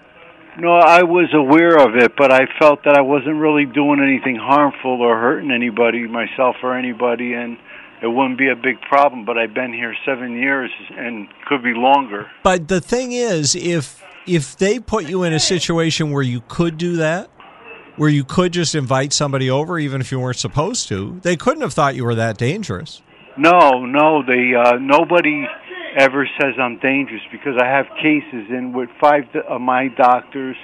No, 0.58 0.72
I 0.72 1.02
was 1.02 1.28
aware 1.34 1.76
of 1.76 1.96
it, 1.96 2.12
but 2.16 2.32
I 2.32 2.46
felt 2.58 2.84
that 2.84 2.96
I 2.96 3.02
wasn't 3.02 3.36
really 3.36 3.66
doing 3.66 4.00
anything 4.00 4.36
harmful 4.36 5.02
or 5.02 5.18
hurting 5.18 5.50
anybody, 5.50 6.06
myself 6.06 6.56
or 6.62 6.76
anybody, 6.76 7.34
and 7.34 7.58
it 8.02 8.06
wouldn't 8.06 8.38
be 8.38 8.48
a 8.48 8.56
big 8.56 8.80
problem. 8.80 9.26
But 9.26 9.36
I've 9.36 9.52
been 9.52 9.72
here 9.72 9.94
seven 10.06 10.32
years 10.32 10.70
and 10.96 11.28
could 11.46 11.62
be 11.62 11.74
longer. 11.74 12.30
But 12.42 12.68
the 12.68 12.80
thing 12.80 13.12
is, 13.12 13.54
if 13.54 14.02
if 14.26 14.56
they 14.56 14.78
put 14.78 15.08
you 15.08 15.22
in 15.24 15.32
a 15.32 15.38
situation 15.38 16.10
where 16.10 16.22
you 16.22 16.42
could 16.48 16.78
do 16.78 16.96
that, 16.96 17.30
where 17.96 18.08
you 18.08 18.24
could 18.24 18.52
just 18.52 18.74
invite 18.74 19.12
somebody 19.12 19.50
over, 19.50 19.78
even 19.78 20.00
if 20.00 20.10
you 20.10 20.18
weren't 20.18 20.38
supposed 20.38 20.88
to, 20.88 21.20
they 21.22 21.36
couldn't 21.36 21.62
have 21.62 21.74
thought 21.74 21.94
you 21.94 22.04
were 22.04 22.14
that 22.14 22.38
dangerous. 22.38 23.02
No, 23.36 23.84
no, 23.84 24.22
they 24.26 24.54
uh, 24.54 24.78
nobody 24.78 25.46
ever 25.96 26.28
says 26.40 26.54
I'm 26.60 26.78
dangerous 26.78 27.22
because 27.32 27.54
I 27.60 27.66
have 27.66 27.86
cases 27.96 28.46
in 28.50 28.72
with 28.72 28.90
five 29.00 29.24
of 29.48 29.60
my 29.60 29.88
doctors 29.88 30.56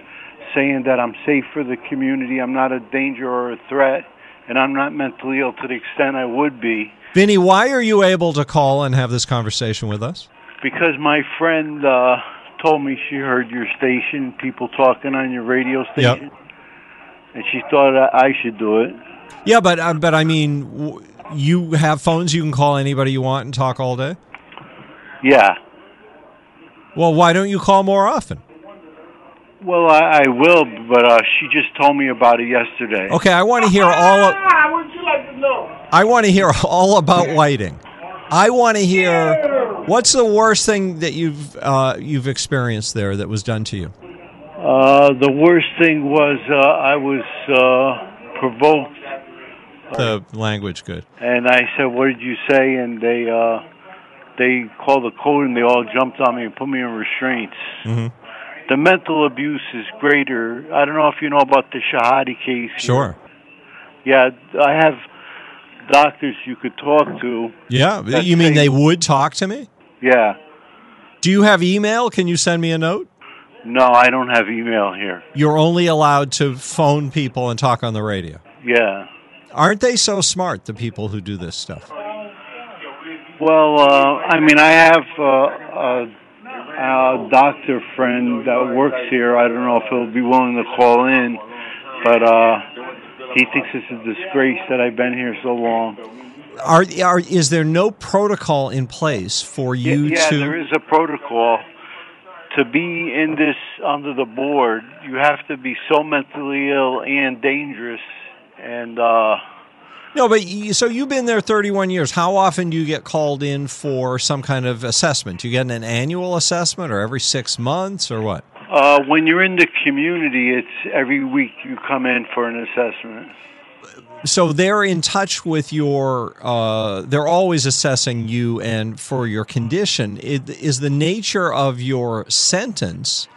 saying 0.54 0.82
that 0.84 1.00
I'm 1.00 1.14
safe 1.24 1.44
for 1.52 1.64
the 1.64 1.76
community, 1.88 2.38
I'm 2.38 2.52
not 2.52 2.72
a 2.72 2.80
danger 2.80 3.28
or 3.28 3.52
a 3.52 3.56
threat, 3.68 4.04
and 4.48 4.58
I'm 4.58 4.74
not 4.74 4.92
mentally 4.92 5.40
ill 5.40 5.52
to 5.54 5.68
the 5.68 5.74
extent 5.74 6.16
I 6.16 6.26
would 6.26 6.60
be. 6.60 6.92
Vinny, 7.14 7.38
why 7.38 7.70
are 7.70 7.80
you 7.80 8.02
able 8.02 8.32
to 8.34 8.44
call 8.44 8.84
and 8.84 8.94
have 8.94 9.10
this 9.10 9.24
conversation 9.24 9.88
with 9.88 10.02
us? 10.02 10.28
Because 10.62 10.94
my 11.00 11.22
friend 11.38 11.84
uh, 11.84 12.16
told 12.62 12.82
me 12.82 12.98
she 13.08 13.16
heard 13.16 13.50
your 13.50 13.66
station, 13.78 14.34
people 14.40 14.68
talking 14.68 15.14
on 15.14 15.32
your 15.32 15.42
radio 15.42 15.84
station, 15.92 16.30
and 17.34 17.44
she 17.50 17.60
thought 17.70 17.96
I 18.14 18.32
should 18.42 18.58
do 18.58 18.82
it. 18.82 18.94
Yeah, 19.44 19.60
but 19.60 19.78
uh, 19.78 19.94
but 19.94 20.14
I 20.14 20.24
mean, 20.24 20.70
w- 20.70 21.06
you 21.34 21.72
have 21.72 22.00
phones. 22.00 22.34
You 22.34 22.42
can 22.42 22.52
call 22.52 22.76
anybody 22.76 23.12
you 23.12 23.22
want 23.22 23.46
and 23.46 23.54
talk 23.54 23.80
all 23.80 23.96
day. 23.96 24.16
Yeah. 25.22 25.54
Well, 26.96 27.14
why 27.14 27.32
don't 27.32 27.48
you 27.48 27.58
call 27.58 27.82
more 27.82 28.06
often? 28.06 28.42
Well, 29.64 29.88
I, 29.88 30.22
I 30.24 30.28
will, 30.28 30.64
but 30.88 31.04
uh, 31.04 31.18
she 31.38 31.46
just 31.52 31.74
told 31.80 31.96
me 31.96 32.08
about 32.08 32.40
it 32.40 32.48
yesterday. 32.48 33.08
Okay, 33.12 33.32
I 33.32 33.44
want 33.44 33.64
to 33.64 33.70
hear 33.70 33.84
all. 33.84 33.90
Of, 34.24 34.34
What 34.34 34.72
would 34.86 34.92
you 34.94 35.04
like 35.04 35.30
to 35.30 35.36
know? 35.38 35.78
I 35.92 36.04
want 36.04 36.26
to 36.26 36.32
hear 36.32 36.50
all 36.64 36.98
about 36.98 37.28
whiting. 37.36 37.78
I 38.30 38.50
want 38.50 38.76
to 38.78 38.84
hear 38.84 39.84
what's 39.86 40.12
the 40.12 40.24
worst 40.24 40.66
thing 40.66 40.98
that 41.00 41.12
you've 41.12 41.54
uh, 41.56 41.96
you've 41.98 42.26
experienced 42.26 42.94
there 42.94 43.16
that 43.16 43.28
was 43.28 43.42
done 43.42 43.62
to 43.64 43.76
you. 43.76 43.92
Uh, 44.58 45.12
the 45.20 45.30
worst 45.30 45.66
thing 45.80 46.10
was 46.10 46.38
uh, 46.50 46.54
I 46.56 46.96
was 46.96 47.22
uh, 47.48 48.38
provoked, 48.40 48.98
The 49.96 50.24
language, 50.36 50.84
good. 50.84 51.04
and 51.20 51.46
I 51.46 51.60
said, 51.76 51.84
"What 51.86 52.06
did 52.06 52.20
you 52.20 52.34
say?" 52.50 52.74
And 52.76 53.00
they 53.00 53.28
uh, 53.30 53.60
they 54.42 54.64
called 54.84 55.04
the 55.04 55.16
code, 55.22 55.46
and 55.46 55.56
they 55.56 55.62
all 55.62 55.84
jumped 55.94 56.20
on 56.20 56.36
me 56.36 56.44
and 56.44 56.54
put 56.56 56.68
me 56.68 56.80
in 56.80 56.86
restraints. 56.86 57.54
hmm 57.84 58.08
The 58.68 58.76
mental 58.76 59.26
abuse 59.26 59.62
is 59.74 59.86
greater. 60.00 60.66
I 60.74 60.84
don't 60.84 60.94
know 60.94 61.08
if 61.08 61.22
you 61.22 61.30
know 61.30 61.38
about 61.38 61.70
the 61.72 61.80
Shehadi 61.80 62.36
case. 62.44 62.70
Sure. 62.78 63.16
Yeah, 64.04 64.30
I 64.60 64.72
have 64.72 64.94
doctors 65.90 66.34
you 66.44 66.56
could 66.56 66.76
talk 66.76 67.20
to. 67.20 67.52
Yeah, 67.68 68.20
you 68.20 68.36
mean 68.36 68.54
they 68.54 68.68
would 68.68 69.00
talk 69.00 69.34
to 69.34 69.46
me? 69.46 69.68
Yeah. 70.00 70.34
Do 71.20 71.30
you 71.30 71.42
have 71.42 71.62
email? 71.62 72.10
Can 72.10 72.26
you 72.26 72.36
send 72.36 72.60
me 72.60 72.72
a 72.72 72.78
note? 72.78 73.08
No, 73.64 73.86
I 73.86 74.10
don't 74.10 74.28
have 74.28 74.48
email 74.48 74.92
here. 74.92 75.22
You're 75.34 75.56
only 75.56 75.86
allowed 75.86 76.32
to 76.32 76.56
phone 76.56 77.12
people 77.12 77.48
and 77.50 77.56
talk 77.56 77.84
on 77.84 77.94
the 77.94 78.02
radio. 78.02 78.40
Yeah. 78.64 79.06
Aren't 79.52 79.80
they 79.80 79.94
so 79.94 80.20
smart, 80.20 80.64
the 80.64 80.74
people 80.74 81.08
who 81.08 81.20
do 81.20 81.36
this 81.36 81.54
stuff? 81.54 81.92
Well, 83.40 83.80
uh, 83.80 84.16
I 84.18 84.40
mean, 84.40 84.58
I 84.58 84.70
have 84.70 85.06
uh, 85.18 85.24
a, 85.24 86.06
a 86.78 87.28
doctor 87.30 87.80
friend 87.96 88.46
that 88.46 88.74
works 88.74 88.98
here. 89.10 89.36
I 89.36 89.48
don't 89.48 89.64
know 89.64 89.78
if 89.78 89.84
he'll 89.90 90.12
be 90.12 90.22
willing 90.22 90.56
to 90.56 90.64
call 90.76 91.06
in, 91.06 91.38
but 92.04 92.22
uh, 92.22 92.60
he 93.34 93.44
thinks 93.52 93.68
it's 93.74 93.90
a 93.90 94.04
disgrace 94.04 94.60
that 94.68 94.80
I've 94.80 94.96
been 94.96 95.14
here 95.14 95.36
so 95.42 95.54
long. 95.54 95.96
Are, 96.62 96.84
are 97.02 97.18
is 97.18 97.50
there 97.50 97.64
no 97.64 97.90
protocol 97.90 98.70
in 98.70 98.86
place 98.86 99.40
for 99.40 99.74
you 99.74 100.04
yeah, 100.04 100.28
to? 100.28 100.38
there 100.38 100.60
is 100.60 100.68
a 100.74 100.80
protocol. 100.80 101.58
To 102.58 102.66
be 102.66 102.80
in 103.14 103.34
this 103.38 103.56
under 103.82 104.12
the 104.12 104.26
board, 104.26 104.82
you 105.08 105.16
have 105.16 105.46
to 105.48 105.56
be 105.56 105.74
so 105.90 106.02
mentally 106.02 106.68
ill 106.70 107.00
and 107.00 107.40
dangerous. 107.40 108.00
And 108.60 108.98
uh, 108.98 109.36
No, 110.14 110.28
but 110.28 110.44
you, 110.44 110.74
so 110.74 110.86
you've 110.86 111.08
been 111.08 111.26
there 111.26 111.40
31 111.40 111.90
years. 111.90 112.10
How 112.10 112.36
often 112.36 112.68
do 112.70 112.76
you 112.76 112.84
get 112.84 113.04
called 113.04 113.42
in 113.42 113.66
for 113.66 114.18
some 114.18 114.42
kind 114.42 114.66
of 114.66 114.84
assessment? 114.84 115.40
Do 115.40 115.48
you 115.48 115.52
get 115.52 115.70
an 115.70 115.82
annual 115.82 116.36
assessment, 116.36 116.92
or 116.92 117.00
every 117.00 117.20
six 117.20 117.58
months, 117.58 118.10
or 118.10 118.20
what? 118.20 118.44
uh, 118.72 119.02
when 119.04 119.26
you're 119.26 119.42
in 119.42 119.56
the 119.56 119.68
community, 119.84 120.50
it's 120.50 120.92
every 120.92 121.22
week 121.22 121.52
you 121.62 121.76
come 121.86 122.06
in 122.06 122.26
for 122.34 122.48
an 122.48 122.66
assessment. 122.66 123.30
So 124.24 124.52
they're 124.52 124.84
in 124.84 125.02
touch 125.02 125.44
with 125.44 125.72
your. 125.72 126.36
Uh, 126.40 127.02
they're 127.02 127.26
always 127.26 127.66
assessing 127.66 128.28
you 128.28 128.60
and 128.60 128.98
for 128.98 129.26
your 129.26 129.44
condition. 129.44 130.18
It, 130.22 130.48
is 130.48 130.80
the 130.80 130.90
nature 130.90 131.52
of 131.52 131.80
your 131.80 132.28
sentence? 132.30 133.28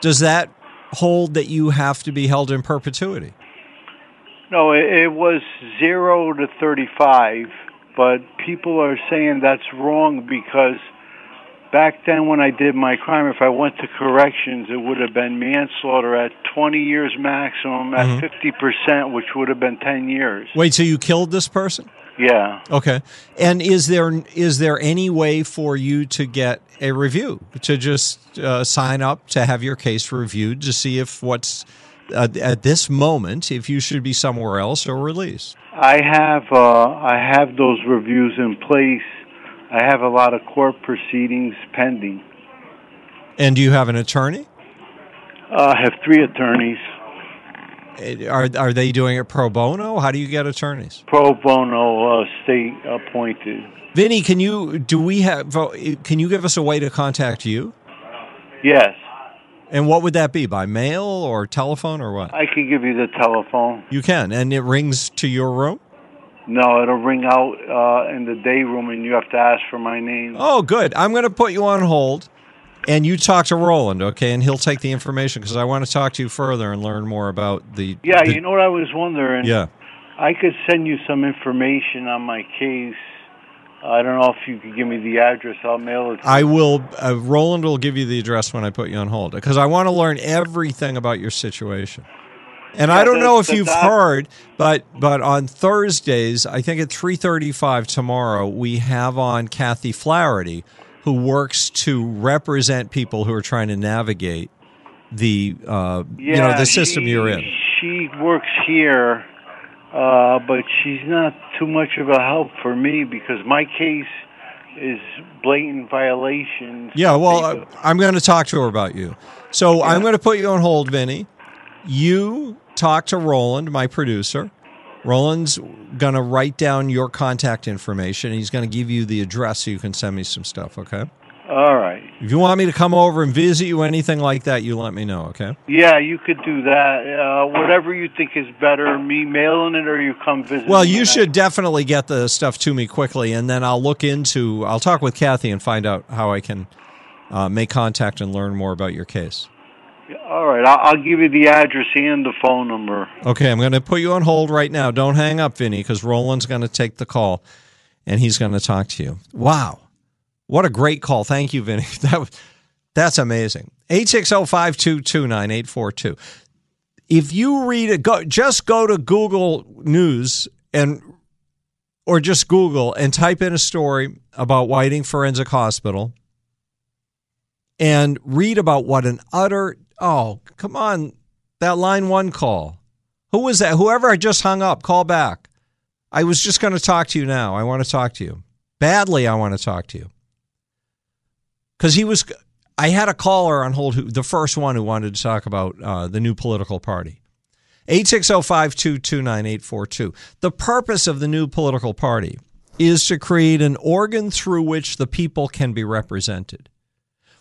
Does 0.00 0.20
that 0.20 0.50
hold 0.92 1.34
that 1.34 1.46
you 1.46 1.70
have 1.70 2.02
to 2.04 2.12
be 2.12 2.28
held 2.28 2.50
in 2.50 2.62
perpetuity? 2.62 3.32
No, 4.54 4.70
it, 4.70 4.84
it 4.84 5.08
was 5.08 5.42
zero 5.80 6.32
to 6.32 6.46
35, 6.60 7.46
but 7.96 8.18
people 8.46 8.78
are 8.80 8.96
saying 9.10 9.40
that's 9.42 9.64
wrong 9.74 10.28
because 10.28 10.78
back 11.72 12.06
then 12.06 12.28
when 12.28 12.38
I 12.38 12.50
did 12.52 12.76
my 12.76 12.94
crime, 12.94 13.26
if 13.26 13.42
I 13.42 13.48
went 13.48 13.78
to 13.78 13.88
corrections, 13.98 14.68
it 14.70 14.76
would 14.76 14.98
have 15.00 15.12
been 15.12 15.40
manslaughter 15.40 16.14
at 16.14 16.30
20 16.54 16.78
years 16.78 17.12
maximum 17.18 17.94
at 17.94 18.06
Mhm. 18.06 18.20
50%, 18.20 19.12
which 19.12 19.34
would 19.34 19.48
have 19.48 19.58
been 19.58 19.76
10 19.78 20.08
years. 20.08 20.46
Wait, 20.54 20.72
so 20.72 20.84
you 20.84 20.98
killed 20.98 21.32
this 21.32 21.48
person? 21.48 21.90
Yeah. 22.16 22.60
Okay. 22.70 23.02
And 23.36 23.60
is 23.60 23.88
there 23.88 24.22
is 24.36 24.60
there 24.60 24.78
any 24.80 25.10
way 25.10 25.42
for 25.42 25.76
you 25.76 26.06
to 26.06 26.26
get 26.26 26.62
a 26.80 26.92
review 26.92 27.40
to 27.62 27.76
just 27.76 28.38
uh, 28.38 28.62
sign 28.62 29.02
up 29.02 29.26
to 29.30 29.46
have 29.46 29.64
your 29.64 29.74
case 29.74 30.12
reviewed 30.12 30.62
to 30.62 30.72
see 30.72 31.00
if 31.00 31.24
what's 31.24 31.64
uh, 32.12 32.28
at 32.40 32.62
this 32.62 32.90
moment 32.90 33.50
if 33.50 33.68
you 33.68 33.80
should 33.80 34.02
be 34.02 34.12
somewhere 34.12 34.58
else 34.58 34.86
or 34.86 34.96
released? 34.96 35.56
I 35.72 36.00
have 36.02 36.44
uh, 36.52 36.88
I 36.88 37.16
have 37.16 37.56
those 37.56 37.78
reviews 37.86 38.34
in 38.38 38.56
place. 38.56 39.02
I 39.70 39.84
have 39.84 40.02
a 40.02 40.08
lot 40.08 40.34
of 40.34 40.40
court 40.54 40.76
proceedings 40.82 41.54
pending. 41.72 42.22
And 43.38 43.56
do 43.56 43.62
you 43.62 43.72
have 43.72 43.88
an 43.88 43.96
attorney? 43.96 44.46
Uh, 45.50 45.74
I 45.76 45.80
have 45.82 45.94
three 46.04 46.22
attorneys. 46.22 46.78
Are 48.28 48.48
are 48.58 48.72
they 48.72 48.92
doing 48.92 49.16
it 49.16 49.28
pro 49.28 49.50
bono? 49.50 49.98
How 49.98 50.10
do 50.10 50.18
you 50.18 50.26
get 50.26 50.46
attorneys? 50.46 51.04
Pro 51.06 51.34
bono 51.34 52.22
uh, 52.22 52.24
state 52.42 52.74
appointed. 52.86 53.64
Vinny, 53.94 54.22
can 54.22 54.40
you 54.40 54.78
do 54.78 55.00
we 55.00 55.20
have 55.20 55.56
uh, 55.56 55.68
can 56.02 56.18
you 56.18 56.28
give 56.28 56.44
us 56.44 56.56
a 56.56 56.62
way 56.62 56.80
to 56.80 56.90
contact 56.90 57.44
you? 57.44 57.72
Yes, 58.62 58.94
And 59.74 59.88
what 59.88 60.02
would 60.02 60.14
that 60.14 60.32
be? 60.32 60.46
By 60.46 60.66
mail 60.66 61.02
or 61.02 61.48
telephone 61.48 62.00
or 62.00 62.12
what? 62.12 62.32
I 62.32 62.46
can 62.46 62.68
give 62.68 62.84
you 62.84 62.94
the 62.94 63.08
telephone. 63.18 63.82
You 63.90 64.02
can, 64.02 64.30
and 64.30 64.52
it 64.52 64.60
rings 64.60 65.10
to 65.10 65.26
your 65.26 65.50
room. 65.50 65.80
No, 66.46 66.80
it'll 66.82 66.94
ring 67.02 67.24
out 67.24 67.54
uh, 67.68 68.14
in 68.14 68.24
the 68.24 68.36
day 68.36 68.62
room, 68.62 68.88
and 68.90 69.04
you 69.04 69.12
have 69.14 69.28
to 69.30 69.36
ask 69.36 69.62
for 69.70 69.80
my 69.80 69.98
name. 69.98 70.36
Oh, 70.38 70.62
good. 70.62 70.94
I'm 70.94 71.10
going 71.10 71.24
to 71.24 71.30
put 71.30 71.52
you 71.52 71.64
on 71.64 71.82
hold, 71.82 72.28
and 72.86 73.04
you 73.04 73.16
talk 73.16 73.46
to 73.46 73.56
Roland, 73.56 74.00
okay? 74.00 74.32
And 74.32 74.44
he'll 74.44 74.58
take 74.58 74.78
the 74.80 74.92
information 74.92 75.42
because 75.42 75.56
I 75.56 75.64
want 75.64 75.84
to 75.84 75.90
talk 75.90 76.12
to 76.14 76.22
you 76.22 76.28
further 76.28 76.72
and 76.72 76.80
learn 76.80 77.08
more 77.08 77.28
about 77.28 77.74
the. 77.74 77.98
Yeah, 78.04 78.22
the- 78.24 78.32
you 78.34 78.40
know 78.42 78.50
what 78.52 78.60
I 78.60 78.68
was 78.68 78.88
wondering? 78.94 79.44
Yeah. 79.44 79.66
I 80.18 80.34
could 80.34 80.54
send 80.70 80.86
you 80.86 80.98
some 81.08 81.24
information 81.24 82.06
on 82.06 82.22
my 82.22 82.42
case. 82.60 82.94
I 83.84 84.02
don't 84.02 84.18
know 84.18 84.30
if 84.30 84.48
you 84.48 84.58
could 84.58 84.74
give 84.74 84.86
me 84.88 84.96
the 84.96 85.18
address. 85.18 85.56
I'll 85.62 85.76
mail 85.78 86.12
it. 86.12 86.16
to 86.22 86.26
I 86.26 86.42
will. 86.42 86.82
Uh, 87.00 87.16
Roland 87.18 87.64
will 87.64 87.76
give 87.78 87.96
you 87.96 88.06
the 88.06 88.18
address 88.18 88.52
when 88.54 88.64
I 88.64 88.70
put 88.70 88.88
you 88.88 88.96
on 88.96 89.08
hold 89.08 89.32
because 89.32 89.56
I 89.58 89.66
want 89.66 89.86
to 89.86 89.90
learn 89.90 90.18
everything 90.20 90.96
about 90.96 91.20
your 91.20 91.30
situation. 91.30 92.04
And 92.76 92.90
I 92.90 93.04
don't 93.04 93.20
know 93.20 93.38
if 93.38 93.50
you've 93.50 93.68
heard, 93.68 94.28
but 94.56 94.84
but 94.98 95.20
on 95.20 95.46
Thursdays, 95.46 96.44
I 96.46 96.60
think 96.62 96.80
at 96.80 96.90
three 96.90 97.14
thirty-five 97.16 97.86
tomorrow, 97.86 98.48
we 98.48 98.78
have 98.78 99.16
on 99.18 99.46
Kathy 99.48 99.92
Flaherty, 99.92 100.64
who 101.02 101.12
works 101.12 101.70
to 101.70 102.04
represent 102.04 102.90
people 102.90 103.24
who 103.26 103.32
are 103.32 103.42
trying 103.42 103.68
to 103.68 103.76
navigate 103.76 104.50
the 105.12 105.54
uh, 105.68 106.02
you 106.16 106.36
know 106.36 106.56
the 106.56 106.66
system 106.66 107.04
she- 107.04 107.10
you're 107.10 107.28
in. 107.28 107.44
She 107.80 108.08
works 108.18 108.48
here, 108.66 109.24
uh, 109.94 110.40
but 110.40 110.64
she's 110.82 111.00
not 111.04 111.32
too 111.58 111.68
much 111.68 111.98
of 112.00 112.08
a 112.08 112.18
help 112.18 112.48
for 112.62 112.74
me 112.74 113.04
because 113.04 113.38
my 113.46 113.64
case 113.78 114.04
is 114.76 114.98
blatant 115.40 115.88
violations. 115.88 116.90
Yeah, 116.96 117.14
well, 117.14 117.44
uh, 117.44 117.64
I'm 117.82 117.96
going 117.96 118.14
to 118.14 118.20
talk 118.20 118.48
to 118.48 118.60
her 118.60 118.66
about 118.66 118.96
you. 118.96 119.14
So 119.52 119.82
I'm 119.82 120.00
going 120.00 120.14
to 120.14 120.18
put 120.18 120.38
you 120.38 120.48
on 120.48 120.60
hold, 120.60 120.90
Vinny, 120.90 121.28
you 121.86 122.56
talk 122.74 123.06
to 123.06 123.16
Roland, 123.16 123.70
my 123.70 123.86
producer. 123.86 124.50
Roland's 125.04 125.60
going 125.96 126.14
to 126.14 126.22
write 126.22 126.56
down 126.56 126.88
your 126.88 127.08
contact 127.08 127.68
information. 127.68 128.32
He's 128.32 128.50
going 128.50 128.68
to 128.68 128.76
give 128.76 128.90
you 128.90 129.04
the 129.04 129.20
address 129.20 129.60
so 129.60 129.70
you 129.70 129.78
can 129.78 129.94
send 129.94 130.16
me 130.16 130.24
some 130.24 130.42
stuff, 130.42 130.76
okay? 130.76 131.08
All 131.48 131.76
right. 131.76 132.02
If 132.20 132.30
you 132.30 132.38
want 132.38 132.56
me 132.58 132.64
to 132.66 132.72
come 132.72 132.94
over 132.94 133.22
and 133.22 133.32
visit 133.32 133.66
you, 133.66 133.82
anything 133.82 134.18
like 134.18 134.44
that, 134.44 134.62
you 134.62 134.78
let 134.78 134.94
me 134.94 135.04
know, 135.04 135.26
okay? 135.26 135.56
Yeah, 135.68 135.98
you 135.98 136.16
could 136.16 136.42
do 136.42 136.62
that. 136.62 137.06
Uh, 137.06 137.46
whatever 137.46 137.92
you 137.92 138.08
think 138.16 138.30
is 138.34 138.46
better, 138.60 138.98
me 138.98 139.26
mailing 139.26 139.74
it 139.74 139.86
or 139.86 140.00
you 140.00 140.14
come 140.24 140.42
visit. 140.42 140.66
Well, 140.66 140.84
you 140.86 141.04
should 141.04 141.32
definitely 141.32 141.84
get 141.84 142.06
the 142.06 142.28
stuff 142.28 142.56
to 142.60 142.72
me 142.72 142.86
quickly, 142.86 143.34
and 143.34 143.50
then 143.50 143.62
I'll 143.62 143.82
look 143.82 144.02
into. 144.02 144.64
I'll 144.64 144.80
talk 144.80 145.02
with 145.02 145.14
Kathy 145.14 145.50
and 145.50 145.62
find 145.62 145.84
out 145.84 146.06
how 146.08 146.32
I 146.32 146.40
can 146.40 146.66
uh, 147.30 147.50
make 147.50 147.68
contact 147.68 148.22
and 148.22 148.32
learn 148.32 148.54
more 148.54 148.72
about 148.72 148.94
your 148.94 149.04
case. 149.04 149.46
All 150.26 150.46
right, 150.46 150.64
I'll, 150.64 150.78
I'll 150.78 151.02
give 151.02 151.20
you 151.20 151.28
the 151.28 151.48
address 151.48 151.86
and 151.94 152.24
the 152.24 152.32
phone 152.42 152.68
number. 152.68 153.08
Okay, 153.26 153.50
I'm 153.50 153.58
going 153.58 153.72
to 153.72 153.80
put 153.80 154.00
you 154.00 154.12
on 154.12 154.22
hold 154.22 154.48
right 154.48 154.72
now. 154.72 154.90
Don't 154.90 155.14
hang 155.14 155.40
up, 155.40 155.58
Vinny, 155.58 155.80
because 155.80 156.02
Roland's 156.02 156.46
going 156.46 156.60
to 156.62 156.68
take 156.68 156.96
the 156.96 157.06
call, 157.06 157.42
and 158.06 158.20
he's 158.20 158.38
going 158.38 158.52
to 158.52 158.60
talk 158.60 158.88
to 158.88 159.02
you. 159.02 159.18
Wow, 159.32 159.80
what 160.46 160.64
a 160.64 160.70
great 160.70 161.02
call! 161.02 161.24
Thank 161.24 161.52
you, 161.54 161.62
Vinny. 161.62 161.86
That 162.00 162.20
was, 162.20 162.30
that's 162.94 163.18
amazing. 163.18 163.70
Eight 163.90 164.08
six 164.08 164.28
zero 164.28 164.44
five 164.44 164.76
two 164.76 165.00
two 165.00 165.26
nine 165.26 165.50
eight 165.50 165.68
four 165.68 165.90
two. 165.92 166.16
If 167.08 167.32
you 167.32 167.66
read 167.66 167.90
it, 167.90 168.02
go 168.02 168.24
just 168.24 168.66
go 168.66 168.86
to 168.86 168.98
Google 168.98 169.64
News 169.82 170.48
and 170.72 171.02
or 172.06 172.20
just 172.20 172.48
Google 172.48 172.94
and 172.94 173.12
type 173.12 173.42
in 173.42 173.52
a 173.52 173.58
story 173.58 174.18
about 174.34 174.68
Whiting 174.68 175.02
Forensic 175.02 175.48
Hospital 175.48 176.12
and 177.78 178.18
read 178.24 178.58
about 178.58 178.84
what 178.84 179.04
an 179.04 179.20
utter 179.32 179.76
oh 180.00 180.40
come 180.56 180.76
on 180.76 181.12
that 181.60 181.76
line 181.76 182.08
one 182.08 182.30
call 182.30 182.78
who 183.32 183.38
was 183.38 183.58
that 183.58 183.76
whoever 183.76 184.10
i 184.10 184.16
just 184.16 184.42
hung 184.42 184.62
up 184.62 184.82
call 184.82 185.04
back 185.04 185.48
i 186.12 186.22
was 186.22 186.40
just 186.40 186.60
going 186.60 186.72
to 186.72 186.80
talk 186.80 187.06
to 187.06 187.18
you 187.18 187.26
now 187.26 187.54
i 187.54 187.62
want 187.62 187.82
to 187.82 187.90
talk 187.90 188.12
to 188.12 188.24
you 188.24 188.42
badly 188.78 189.26
i 189.26 189.34
want 189.34 189.56
to 189.56 189.62
talk 189.62 189.86
to 189.86 189.98
you 189.98 190.08
because 191.84 191.96
he 191.96 192.04
was 192.04 192.24
i 192.78 192.88
had 192.88 193.10
a 193.10 193.14
caller 193.14 193.62
on 193.62 193.74
hold 193.74 193.94
who 193.94 194.04
the 194.04 194.22
first 194.22 194.56
one 194.56 194.74
who 194.74 194.82
wanted 194.82 195.14
to 195.14 195.22
talk 195.22 195.44
about 195.44 195.76
uh, 195.82 196.08
the 196.08 196.18
new 196.18 196.34
political 196.34 196.80
party. 196.80 197.20
860-522-9842 197.88 200.14
the 200.40 200.50
purpose 200.50 201.06
of 201.06 201.20
the 201.20 201.28
new 201.28 201.46
political 201.46 201.92
party 201.92 202.38
is 202.78 203.06
to 203.08 203.18
create 203.18 203.60
an 203.60 203.76
organ 203.76 204.30
through 204.30 204.62
which 204.62 204.96
the 204.96 205.06
people 205.06 205.46
can 205.46 205.74
be 205.74 205.84
represented. 205.84 206.70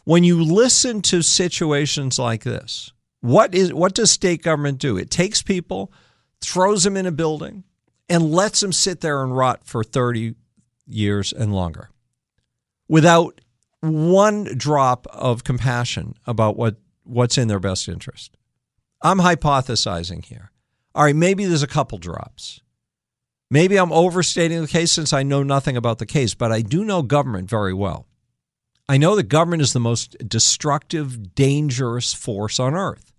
When 0.04 0.26
you 0.26 0.44
listen 0.44 1.02
to 1.04 1.22
situations 1.22 2.20
like 2.20 2.44
this, 2.44 2.92
what 3.22 3.56
is 3.56 3.74
what 3.74 3.94
does 3.94 4.12
state 4.12 4.44
government 4.44 4.80
do? 4.80 4.98
It 4.98 5.10
takes 5.10 5.42
people, 5.42 5.90
throws 6.42 6.84
them 6.84 6.98
in 6.98 7.06
a 7.06 7.14
building, 7.14 7.64
and 8.10 8.34
lets 8.34 8.60
them 8.60 8.74
sit 8.74 9.00
there 9.00 9.24
and 9.24 9.38
rot 9.38 9.62
for 9.64 9.86
30 9.86 10.36
years 10.86 11.32
and 11.32 11.56
longer 11.56 11.92
without 12.90 13.40
one 13.84 14.46
drop 14.58 15.08
of 15.08 15.44
compassion 15.44 16.16
about 16.26 16.56
what, 16.56 16.78
what's 17.04 17.38
in 17.38 17.48
their 17.48 17.60
best 17.60 17.90
interest. 17.90 18.38
I'm 19.02 19.20
hypothesizing 19.20 20.24
here. 20.24 20.52
All 20.96 21.04
right, 21.04 21.16
maybe 21.16 21.46
there's 21.46 21.64
a 21.64 21.68
couple 21.68 21.98
drops. 21.98 22.62
Maybe 23.52 23.78
I'm 23.78 23.92
overstating 23.92 24.62
the 24.62 24.68
case 24.68 24.92
since 24.92 25.14
I 25.14 25.24
know 25.24 25.44
nothing 25.44 25.78
about 25.78 26.00
the 26.00 26.06
case, 26.06 26.34
but 26.34 26.52
I 26.52 26.62
do 26.62 26.84
know 26.84 27.02
government 27.02 27.50
very 27.50 27.74
well. 27.74 28.08
I 28.88 28.98
know 28.98 29.16
that 29.16 29.24
government 29.24 29.62
is 29.62 29.74
the 29.74 29.80
most 29.80 30.16
destructive, 30.28 31.36
dangerous 31.36 32.14
force 32.14 32.60
on 32.60 32.74
earth. 32.74 33.13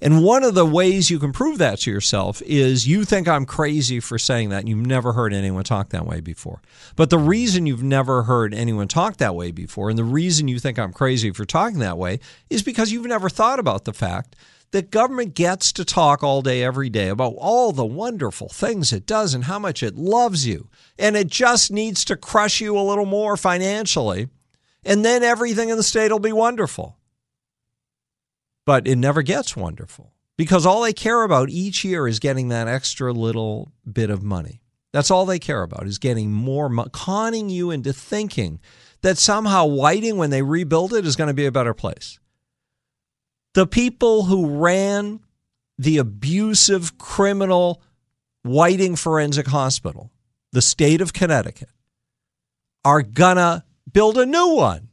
And 0.00 0.22
one 0.22 0.44
of 0.44 0.54
the 0.54 0.66
ways 0.66 1.10
you 1.10 1.18
can 1.18 1.32
prove 1.32 1.56
that 1.58 1.80
to 1.80 1.90
yourself 1.90 2.42
is 2.42 2.86
you 2.86 3.04
think 3.04 3.26
I'm 3.26 3.46
crazy 3.46 3.98
for 3.98 4.18
saying 4.18 4.50
that, 4.50 4.60
and 4.60 4.68
you've 4.68 4.86
never 4.86 5.14
heard 5.14 5.32
anyone 5.32 5.64
talk 5.64 5.88
that 5.90 6.06
way 6.06 6.20
before. 6.20 6.60
But 6.96 7.08
the 7.08 7.18
reason 7.18 7.64
you've 7.64 7.82
never 7.82 8.24
heard 8.24 8.52
anyone 8.52 8.88
talk 8.88 9.16
that 9.16 9.34
way 9.34 9.52
before, 9.52 9.88
and 9.88 9.98
the 9.98 10.04
reason 10.04 10.48
you 10.48 10.58
think 10.58 10.78
I'm 10.78 10.92
crazy 10.92 11.30
for 11.30 11.46
talking 11.46 11.78
that 11.78 11.96
way, 11.96 12.20
is 12.50 12.62
because 12.62 12.92
you've 12.92 13.06
never 13.06 13.30
thought 13.30 13.58
about 13.58 13.84
the 13.84 13.94
fact 13.94 14.36
that 14.72 14.90
government 14.90 15.34
gets 15.34 15.72
to 15.72 15.84
talk 15.84 16.22
all 16.22 16.42
day, 16.42 16.62
every 16.62 16.90
day 16.90 17.08
about 17.08 17.34
all 17.38 17.72
the 17.72 17.86
wonderful 17.86 18.48
things 18.48 18.92
it 18.92 19.06
does 19.06 19.32
and 19.32 19.44
how 19.44 19.58
much 19.58 19.82
it 19.82 19.96
loves 19.96 20.46
you. 20.46 20.68
And 20.98 21.16
it 21.16 21.28
just 21.28 21.70
needs 21.70 22.04
to 22.06 22.16
crush 22.16 22.60
you 22.60 22.76
a 22.76 22.82
little 22.82 23.06
more 23.06 23.36
financially 23.36 24.28
and 24.86 25.04
then 25.04 25.24
everything 25.24 25.68
in 25.68 25.76
the 25.76 25.82
state 25.82 26.12
will 26.12 26.20
be 26.20 26.32
wonderful. 26.32 26.96
But 28.66 28.86
it 28.86 28.96
never 28.96 29.22
gets 29.22 29.56
wonderful 29.56 30.12
because 30.36 30.66
all 30.66 30.82
they 30.82 30.92
care 30.92 31.22
about 31.22 31.48
each 31.48 31.84
year 31.84 32.06
is 32.06 32.18
getting 32.18 32.48
that 32.48 32.68
extra 32.68 33.12
little 33.12 33.72
bit 33.90 34.10
of 34.10 34.22
money. 34.22 34.60
That's 34.92 35.10
all 35.10 35.24
they 35.24 35.38
care 35.38 35.62
about 35.62 35.86
is 35.86 35.98
getting 35.98 36.32
more, 36.32 36.68
mo- 36.68 36.88
conning 36.92 37.48
you 37.48 37.70
into 37.70 37.92
thinking 37.92 38.60
that 39.02 39.18
somehow 39.18 39.66
Whiting, 39.66 40.16
when 40.16 40.30
they 40.30 40.42
rebuild 40.42 40.92
it, 40.92 41.06
is 41.06 41.16
going 41.16 41.28
to 41.28 41.34
be 41.34 41.46
a 41.46 41.52
better 41.52 41.74
place. 41.74 42.18
The 43.54 43.66
people 43.66 44.24
who 44.24 44.58
ran 44.58 45.20
the 45.78 45.98
abusive, 45.98 46.98
criminal 46.98 47.82
Whiting 48.42 48.96
Forensic 48.96 49.46
Hospital, 49.48 50.10
the 50.52 50.62
state 50.62 51.00
of 51.00 51.12
Connecticut, 51.12 51.68
are 52.84 53.02
going 53.02 53.36
to 53.36 53.64
build 53.92 54.16
a 54.18 54.26
new 54.26 54.54
one 54.54 54.88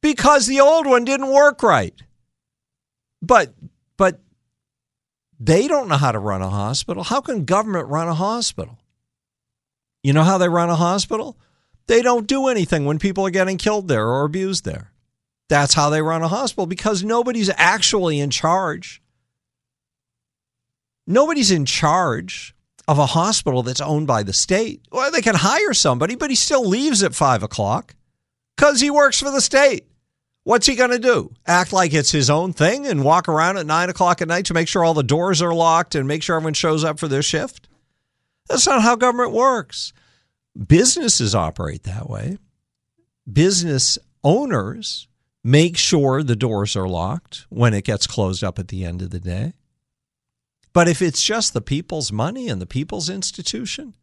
because 0.00 0.46
the 0.46 0.60
old 0.60 0.86
one 0.86 1.04
didn't 1.04 1.32
work 1.32 1.62
right. 1.62 1.94
But 3.24 3.54
but 3.96 4.20
they 5.40 5.66
don't 5.66 5.88
know 5.88 5.96
how 5.96 6.12
to 6.12 6.18
run 6.18 6.42
a 6.42 6.50
hospital. 6.50 7.04
How 7.04 7.20
can 7.20 7.44
government 7.44 7.88
run 7.88 8.08
a 8.08 8.14
hospital? 8.14 8.78
You 10.02 10.12
know 10.12 10.22
how 10.22 10.38
they 10.38 10.48
run 10.48 10.70
a 10.70 10.76
hospital? 10.76 11.38
They 11.86 12.02
don't 12.02 12.26
do 12.26 12.48
anything 12.48 12.84
when 12.84 12.98
people 12.98 13.26
are 13.26 13.30
getting 13.30 13.58
killed 13.58 13.88
there 13.88 14.06
or 14.06 14.24
abused 14.24 14.64
there. 14.64 14.92
That's 15.48 15.74
how 15.74 15.90
they 15.90 16.02
run 16.02 16.22
a 16.22 16.28
hospital 16.28 16.66
because 16.66 17.02
nobody's 17.02 17.50
actually 17.56 18.20
in 18.20 18.30
charge. 18.30 19.02
Nobody's 21.06 21.50
in 21.50 21.66
charge 21.66 22.54
of 22.88 22.98
a 22.98 23.06
hospital 23.06 23.62
that's 23.62 23.80
owned 23.80 24.06
by 24.06 24.22
the 24.22 24.32
state. 24.32 24.82
Well, 24.90 25.10
they 25.10 25.22
can 25.22 25.36
hire 25.36 25.74
somebody, 25.74 26.14
but 26.14 26.30
he 26.30 26.36
still 26.36 26.66
leaves 26.66 27.02
at 27.02 27.14
five 27.14 27.42
o'clock 27.42 27.94
because 28.56 28.80
he 28.80 28.90
works 28.90 29.20
for 29.20 29.30
the 29.30 29.40
state. 29.40 29.86
What's 30.44 30.66
he 30.66 30.76
going 30.76 30.90
to 30.90 30.98
do? 30.98 31.34
Act 31.46 31.72
like 31.72 31.94
it's 31.94 32.10
his 32.10 32.28
own 32.28 32.52
thing 32.52 32.86
and 32.86 33.02
walk 33.02 33.28
around 33.28 33.56
at 33.56 33.66
nine 33.66 33.88
o'clock 33.88 34.20
at 34.20 34.28
night 34.28 34.44
to 34.46 34.54
make 34.54 34.68
sure 34.68 34.84
all 34.84 34.92
the 34.92 35.02
doors 35.02 35.40
are 35.40 35.54
locked 35.54 35.94
and 35.94 36.06
make 36.06 36.22
sure 36.22 36.36
everyone 36.36 36.52
shows 36.52 36.84
up 36.84 36.98
for 36.98 37.08
their 37.08 37.22
shift? 37.22 37.66
That's 38.48 38.66
not 38.66 38.82
how 38.82 38.94
government 38.94 39.32
works. 39.32 39.94
Businesses 40.54 41.34
operate 41.34 41.84
that 41.84 42.10
way. 42.10 42.36
Business 43.30 43.98
owners 44.22 45.08
make 45.42 45.78
sure 45.78 46.22
the 46.22 46.36
doors 46.36 46.76
are 46.76 46.88
locked 46.88 47.46
when 47.48 47.72
it 47.72 47.84
gets 47.84 48.06
closed 48.06 48.44
up 48.44 48.58
at 48.58 48.68
the 48.68 48.84
end 48.84 49.00
of 49.00 49.10
the 49.10 49.20
day. 49.20 49.54
But 50.74 50.88
if 50.88 51.00
it's 51.00 51.22
just 51.22 51.54
the 51.54 51.62
people's 51.62 52.12
money 52.12 52.48
and 52.50 52.60
the 52.60 52.66
people's 52.66 53.08
institution, 53.08 53.94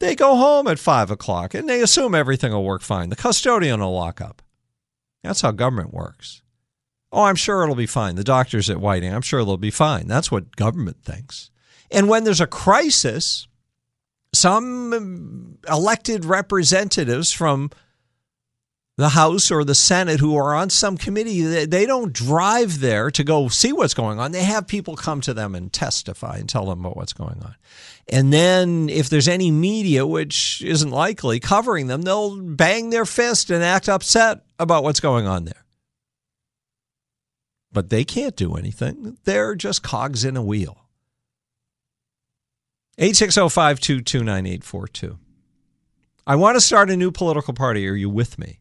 they 0.00 0.14
go 0.14 0.36
home 0.36 0.68
at 0.68 0.78
five 0.78 1.10
o'clock 1.10 1.52
and 1.52 1.68
they 1.68 1.82
assume 1.82 2.14
everything 2.14 2.52
will 2.52 2.64
work 2.64 2.82
fine. 2.82 3.10
The 3.10 3.16
custodian 3.16 3.80
will 3.80 3.94
lock 3.94 4.22
up. 4.22 4.40
That's 5.24 5.40
how 5.40 5.50
government 5.50 5.92
works. 5.92 6.42
Oh, 7.10 7.22
I'm 7.22 7.36
sure 7.36 7.62
it'll 7.62 7.74
be 7.74 7.86
fine. 7.86 8.16
The 8.16 8.24
doctors 8.24 8.68
at 8.68 8.80
Whiting, 8.80 9.12
I'm 9.12 9.22
sure 9.22 9.44
they'll 9.44 9.56
be 9.56 9.70
fine. 9.70 10.06
That's 10.06 10.30
what 10.30 10.56
government 10.56 10.98
thinks. 11.02 11.50
And 11.90 12.08
when 12.08 12.24
there's 12.24 12.40
a 12.40 12.46
crisis, 12.46 13.46
some 14.32 15.58
elected 15.68 16.24
representatives 16.24 17.32
from 17.32 17.70
the 18.96 19.10
House 19.10 19.50
or 19.50 19.64
the 19.64 19.74
Senate 19.74 20.20
who 20.20 20.36
are 20.36 20.54
on 20.54 20.70
some 20.70 20.96
committee, 20.96 21.64
they 21.66 21.86
don't 21.86 22.12
drive 22.12 22.80
there 22.80 23.10
to 23.10 23.24
go 23.24 23.48
see 23.48 23.72
what's 23.72 23.94
going 23.94 24.20
on. 24.20 24.32
They 24.32 24.44
have 24.44 24.66
people 24.66 24.94
come 24.94 25.20
to 25.22 25.34
them 25.34 25.54
and 25.54 25.72
testify 25.72 26.36
and 26.36 26.48
tell 26.48 26.66
them 26.66 26.80
about 26.80 26.96
what's 26.96 27.12
going 27.12 27.40
on. 27.42 27.54
And 28.08 28.32
then 28.32 28.88
if 28.88 29.08
there's 29.08 29.28
any 29.28 29.50
media, 29.50 30.06
which 30.06 30.62
isn't 30.62 30.90
likely, 30.90 31.40
covering 31.40 31.86
them, 31.86 32.02
they'll 32.02 32.40
bang 32.40 32.90
their 32.90 33.06
fist 33.06 33.50
and 33.50 33.64
act 33.64 33.88
upset 33.88 34.42
about 34.64 34.82
what's 34.82 34.98
going 34.98 35.28
on 35.28 35.44
there. 35.44 35.64
But 37.72 37.90
they 37.90 38.04
can't 38.04 38.34
do 38.34 38.56
anything. 38.56 39.18
They're 39.24 39.54
just 39.54 39.84
cogs 39.84 40.24
in 40.24 40.36
a 40.36 40.42
wheel. 40.42 40.84
860-522-9842. 42.98 45.18
I 46.26 46.36
want 46.36 46.56
to 46.56 46.60
start 46.60 46.90
a 46.90 46.96
new 46.96 47.10
political 47.10 47.52
party. 47.52 47.86
Are 47.88 47.94
you 47.94 48.08
with 48.08 48.38
me? 48.38 48.60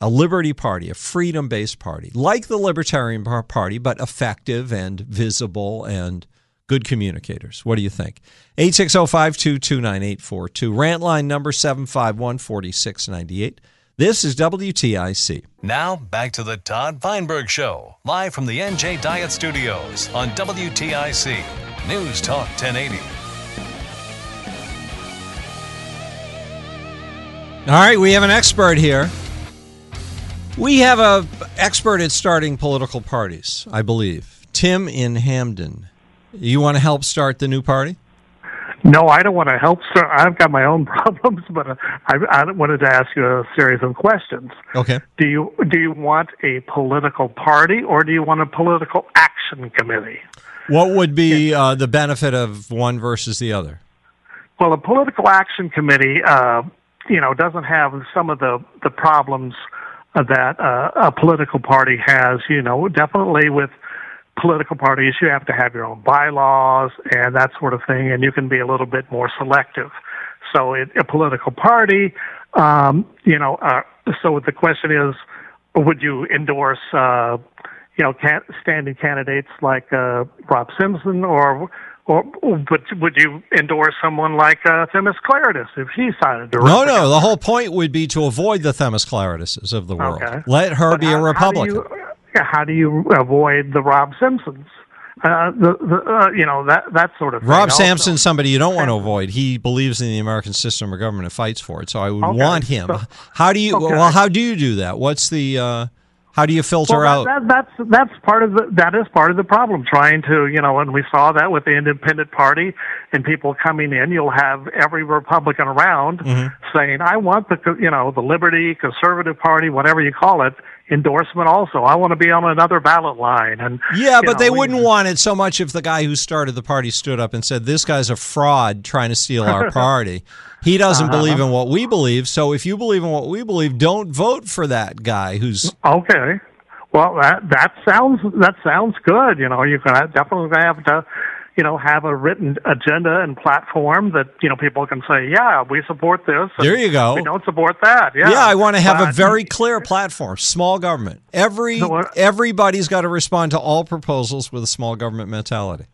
A 0.00 0.08
liberty 0.08 0.52
party, 0.52 0.90
a 0.90 0.94
freedom 0.94 1.48
based 1.48 1.78
party, 1.78 2.12
like 2.14 2.48
the 2.48 2.58
Libertarian 2.58 3.24
Party, 3.24 3.78
but 3.78 3.98
effective 3.98 4.72
and 4.72 5.00
visible 5.00 5.84
and 5.84 6.26
good 6.66 6.84
communicators. 6.84 7.64
What 7.64 7.76
do 7.76 7.82
you 7.82 7.88
think? 7.88 8.20
860 8.58 9.06
522 9.06 9.80
9842. 9.80 10.72
Rant 10.72 11.02
line 11.02 11.26
number 11.26 11.50
751 11.50 12.38
4698. 12.38 13.60
This 13.98 14.24
is 14.24 14.36
WTIC. 14.36 15.42
Now, 15.62 15.96
back 15.96 16.32
to 16.32 16.42
the 16.42 16.58
Todd 16.58 17.00
Feinberg 17.00 17.48
Show, 17.48 17.96
live 18.04 18.34
from 18.34 18.44
the 18.44 18.58
NJ 18.58 19.00
Diet 19.00 19.32
Studios 19.32 20.12
on 20.12 20.28
WTIC. 20.32 21.42
News 21.88 22.20
Talk 22.20 22.46
1080. 22.60 22.98
All 27.70 27.72
right, 27.72 27.98
we 27.98 28.12
have 28.12 28.22
an 28.22 28.28
expert 28.28 28.76
here. 28.76 29.08
We 30.58 30.80
have 30.80 30.98
a 30.98 31.26
expert 31.56 32.02
at 32.02 32.12
starting 32.12 32.58
political 32.58 33.00
parties, 33.00 33.66
I 33.72 33.80
believe. 33.80 34.46
Tim 34.52 34.88
in 34.88 35.16
Hamden. 35.16 35.88
You 36.34 36.60
want 36.60 36.76
to 36.76 36.82
help 36.82 37.02
start 37.02 37.38
the 37.38 37.48
new 37.48 37.62
party? 37.62 37.96
No, 38.84 39.08
I 39.08 39.22
don't 39.22 39.34
want 39.34 39.48
to 39.48 39.58
help. 39.58 39.80
Sir, 39.94 40.06
I've 40.06 40.38
got 40.38 40.50
my 40.50 40.64
own 40.64 40.84
problems, 40.86 41.42
but 41.50 41.70
uh, 41.70 41.74
I, 42.06 42.16
I 42.30 42.50
wanted 42.52 42.80
to 42.80 42.86
ask 42.86 43.08
you 43.16 43.24
a 43.26 43.44
series 43.56 43.82
of 43.82 43.94
questions. 43.94 44.50
Okay. 44.74 45.00
Do 45.18 45.26
you 45.28 45.52
do 45.68 45.78
you 45.78 45.92
want 45.92 46.30
a 46.42 46.60
political 46.72 47.28
party 47.28 47.82
or 47.82 48.04
do 48.04 48.12
you 48.12 48.22
want 48.22 48.40
a 48.40 48.46
political 48.46 49.06
action 49.14 49.70
committee? 49.70 50.20
What 50.68 50.90
would 50.90 51.14
be 51.14 51.54
uh, 51.54 51.74
the 51.74 51.88
benefit 51.88 52.34
of 52.34 52.70
one 52.70 52.98
versus 52.98 53.38
the 53.38 53.52
other? 53.52 53.80
Well, 54.58 54.72
a 54.72 54.78
political 54.78 55.28
action 55.28 55.70
committee, 55.70 56.22
uh, 56.26 56.62
you 57.08 57.20
know, 57.20 57.34
doesn't 57.34 57.64
have 57.64 57.92
some 58.14 58.30
of 58.30 58.38
the 58.38 58.62
the 58.82 58.90
problems 58.90 59.54
that 60.14 60.58
uh, 60.58 60.90
a 60.96 61.12
political 61.12 61.60
party 61.60 61.96
has. 62.04 62.40
You 62.48 62.62
know, 62.62 62.88
definitely 62.88 63.50
with 63.50 63.70
political 64.40 64.76
parties, 64.76 65.14
you 65.20 65.28
have 65.28 65.46
to 65.46 65.52
have 65.52 65.74
your 65.74 65.84
own 65.84 66.02
bylaws 66.04 66.90
and 67.12 67.34
that 67.34 67.50
sort 67.58 67.74
of 67.74 67.80
thing, 67.86 68.10
and 68.12 68.22
you 68.22 68.32
can 68.32 68.48
be 68.48 68.58
a 68.58 68.66
little 68.66 68.86
bit 68.86 69.10
more 69.10 69.30
selective. 69.38 69.90
So, 70.54 70.74
it, 70.74 70.88
a 70.98 71.04
political 71.04 71.52
party, 71.52 72.14
um, 72.54 73.06
you 73.24 73.38
know, 73.38 73.56
uh, 73.56 73.82
so 74.22 74.40
the 74.44 74.52
question 74.52 74.90
is, 74.92 75.14
would 75.74 76.00
you 76.00 76.24
endorse, 76.26 76.78
uh, 76.92 77.36
you 77.98 78.04
know, 78.04 78.12
can, 78.14 78.40
standing 78.62 78.94
candidates 78.94 79.48
like 79.60 79.92
uh, 79.92 80.24
Rob 80.50 80.68
Sampson, 80.78 81.24
or, 81.24 81.70
or 82.06 82.22
but 82.42 82.80
would 83.00 83.14
you 83.16 83.42
endorse 83.58 83.94
someone 84.02 84.36
like 84.36 84.58
uh, 84.64 84.86
Themis 84.92 85.16
Klarides 85.28 85.66
if 85.76 85.88
he 85.96 86.10
decided 86.12 86.52
to? 86.52 86.58
No, 86.58 86.84
no. 86.84 87.08
The 87.08 87.20
whole 87.20 87.36
point 87.36 87.72
would 87.72 87.90
be 87.92 88.06
to 88.08 88.24
avoid 88.24 88.62
the 88.62 88.72
Themis 88.72 89.04
Klarideses 89.04 89.72
of 89.72 89.88
the 89.88 89.96
world. 89.96 90.22
Okay. 90.22 90.42
Let 90.46 90.74
her 90.74 90.92
But 90.92 91.00
be 91.00 91.06
how- 91.06 91.18
a 91.18 91.22
Republican. 91.22 91.82
How 92.44 92.64
do 92.64 92.72
you 92.72 93.04
avoid 93.10 93.72
the 93.72 93.82
Rob 93.82 94.12
Sampsons? 94.20 94.66
Uh, 95.24 95.50
the, 95.52 95.74
the 95.80 96.02
uh, 96.12 96.30
you 96.32 96.44
know 96.44 96.64
that 96.66 96.84
that 96.92 97.10
sort 97.18 97.32
of 97.34 97.40
thing. 97.40 97.48
Rob 97.48 97.70
also. 97.70 97.82
Sampson's 97.82 98.20
somebody 98.20 98.50
you 98.50 98.58
don't 98.58 98.74
want 98.74 98.88
to 98.88 98.94
avoid. 98.94 99.30
He 99.30 99.56
believes 99.56 100.00
in 100.02 100.08
the 100.08 100.18
American 100.18 100.52
system 100.52 100.92
of 100.92 100.98
government 100.98 101.24
and 101.24 101.32
fights 101.32 101.60
for 101.60 101.82
it. 101.82 101.88
So 101.88 102.00
I 102.00 102.10
would 102.10 102.22
Okay, 102.22 102.38
want 102.38 102.64
him. 102.64 102.86
so- 102.88 103.00
how 103.32 103.52
do 103.54 103.60
you? 103.60 103.76
okay. 103.76 103.94
Well, 103.94 104.10
how 104.12 104.28
do 104.28 104.38
you 104.40 104.56
do 104.56 104.74
that? 104.76 104.98
What's 104.98 105.30
the? 105.30 105.58
Uh, 105.58 105.86
how 106.32 106.44
do 106.44 106.52
you 106.52 106.62
filter 106.62 106.98
Well, 106.98 107.20
out? 107.20 107.24
that, 107.24 107.48
that, 107.48 107.68
that's 107.78 107.90
that's 108.10 108.20
part 108.26 108.42
of 108.42 108.52
the 108.52 108.68
that 108.72 108.94
is 108.94 109.06
part 109.14 109.30
of 109.30 109.38
the 109.38 109.42
problem. 109.44 109.86
Trying 109.88 110.20
to 110.28 110.48
you 110.48 110.60
know, 110.60 110.80
and 110.80 110.92
we 110.92 111.02
saw 111.10 111.32
that 111.32 111.50
with 111.50 111.64
the 111.64 111.70
Independent 111.74 112.30
Party 112.30 112.74
and 113.10 113.24
people 113.24 113.54
coming 113.54 113.94
in. 113.94 114.12
You'll 114.12 114.30
have 114.30 114.68
every 114.68 115.02
Republican 115.02 115.66
around 115.66 116.18
Mhm. 116.18 116.52
saying, 116.74 117.00
"I 117.00 117.16
want 117.16 117.48
the 117.48 117.56
you 117.80 117.90
know 117.90 118.10
the 118.10 118.20
Liberty 118.20 118.74
Conservative 118.74 119.38
Party, 119.38 119.70
whatever 119.70 120.02
you 120.02 120.12
call 120.12 120.42
it, 120.42 120.52
endorsement. 120.90 121.48
Also, 121.48 121.78
I 121.82 121.94
want 121.96 122.10
to 122.12 122.16
be 122.16 122.30
on 122.30 122.44
another 122.44 122.80
ballot 122.80 123.16
line." 123.18 123.60
And 123.60 123.80
Yeah, 123.94 124.20
but 124.24 124.32
know, 124.34 124.38
they 124.38 124.50
wouldn't 124.50 124.82
want 124.82 125.08
it 125.08 125.18
so 125.18 125.34
much 125.34 125.60
if 125.60 125.72
the 125.72 125.82
guy 125.82 126.04
who 126.04 126.14
started 126.16 126.52
the 126.54 126.62
party 126.62 126.90
stood 126.90 127.18
up 127.20 127.34
and 127.34 127.44
said, 127.44 127.64
"This 127.64 127.84
guy's 127.84 128.10
a 128.10 128.16
fraud 128.16 128.84
trying 128.84 129.08
to 129.10 129.16
steal 129.16 129.44
our 129.44 129.70
party." 129.82 130.24
He 130.62 130.78
doesn't 130.78 131.08
Uh-huh. 131.08 131.16
believe 131.18 131.38
in 131.38 131.50
what 131.50 131.68
we 131.68 131.86
believe. 131.86 132.26
So 132.26 132.52
if 132.52 132.66
you 132.66 132.76
believe 132.76 133.04
in 133.04 133.10
what 133.10 133.28
we 133.28 133.42
believe, 133.44 133.78
don't 133.78 134.10
vote 134.10 134.48
for 134.48 134.66
that 134.66 135.02
guy 135.02 135.38
who's 135.38 135.72
Okay. 135.84 136.40
Well, 136.92 137.14
that 137.20 137.42
that 137.50 137.72
sounds 137.86 138.20
that 138.40 138.54
sounds 138.64 138.94
good. 139.04 139.38
You 139.38 139.48
know, 139.48 139.62
you're 139.64 139.78
gonna 139.78 140.08
definitely 140.08 140.48
have 140.58 140.82
to, 140.84 141.04
you 141.56 141.62
know, 141.62 141.78
have 141.78 142.04
a 142.04 142.14
written 142.14 142.56
agenda 142.64 143.20
and 143.20 143.36
platform 143.36 144.12
that 144.12 144.26
you 144.42 144.48
know 144.48 144.56
people 144.56 144.86
can 144.86 145.02
say, 145.08 145.28
yeah, 145.28 145.62
we 145.62 145.82
support 145.86 146.26
this. 146.26 146.50
There 146.58 146.76
you 146.76 146.90
go. 146.90 147.14
We 147.14 147.22
don't 147.22 147.44
support 147.44 147.76
that. 147.82 148.12
Yeah. 148.14 148.30
Yeah. 148.30 148.46
I 148.46 148.54
want 148.54 148.76
to 148.76 148.82
have 148.82 149.00
a 149.00 149.12
very 149.12 149.44
clear 149.44 149.80
platform. 149.80 150.36
Small 150.36 150.78
government. 150.78 151.22
Every 151.32 151.80
everybody's 152.14 152.88
got 152.88 153.02
to 153.02 153.08
respond 153.08 153.52
to 153.52 153.58
all 153.58 153.84
proposals 153.84 154.52
with 154.52 154.62
a 154.62 154.66
small 154.66 154.96
government 154.96 155.30
mentality. 155.30 155.86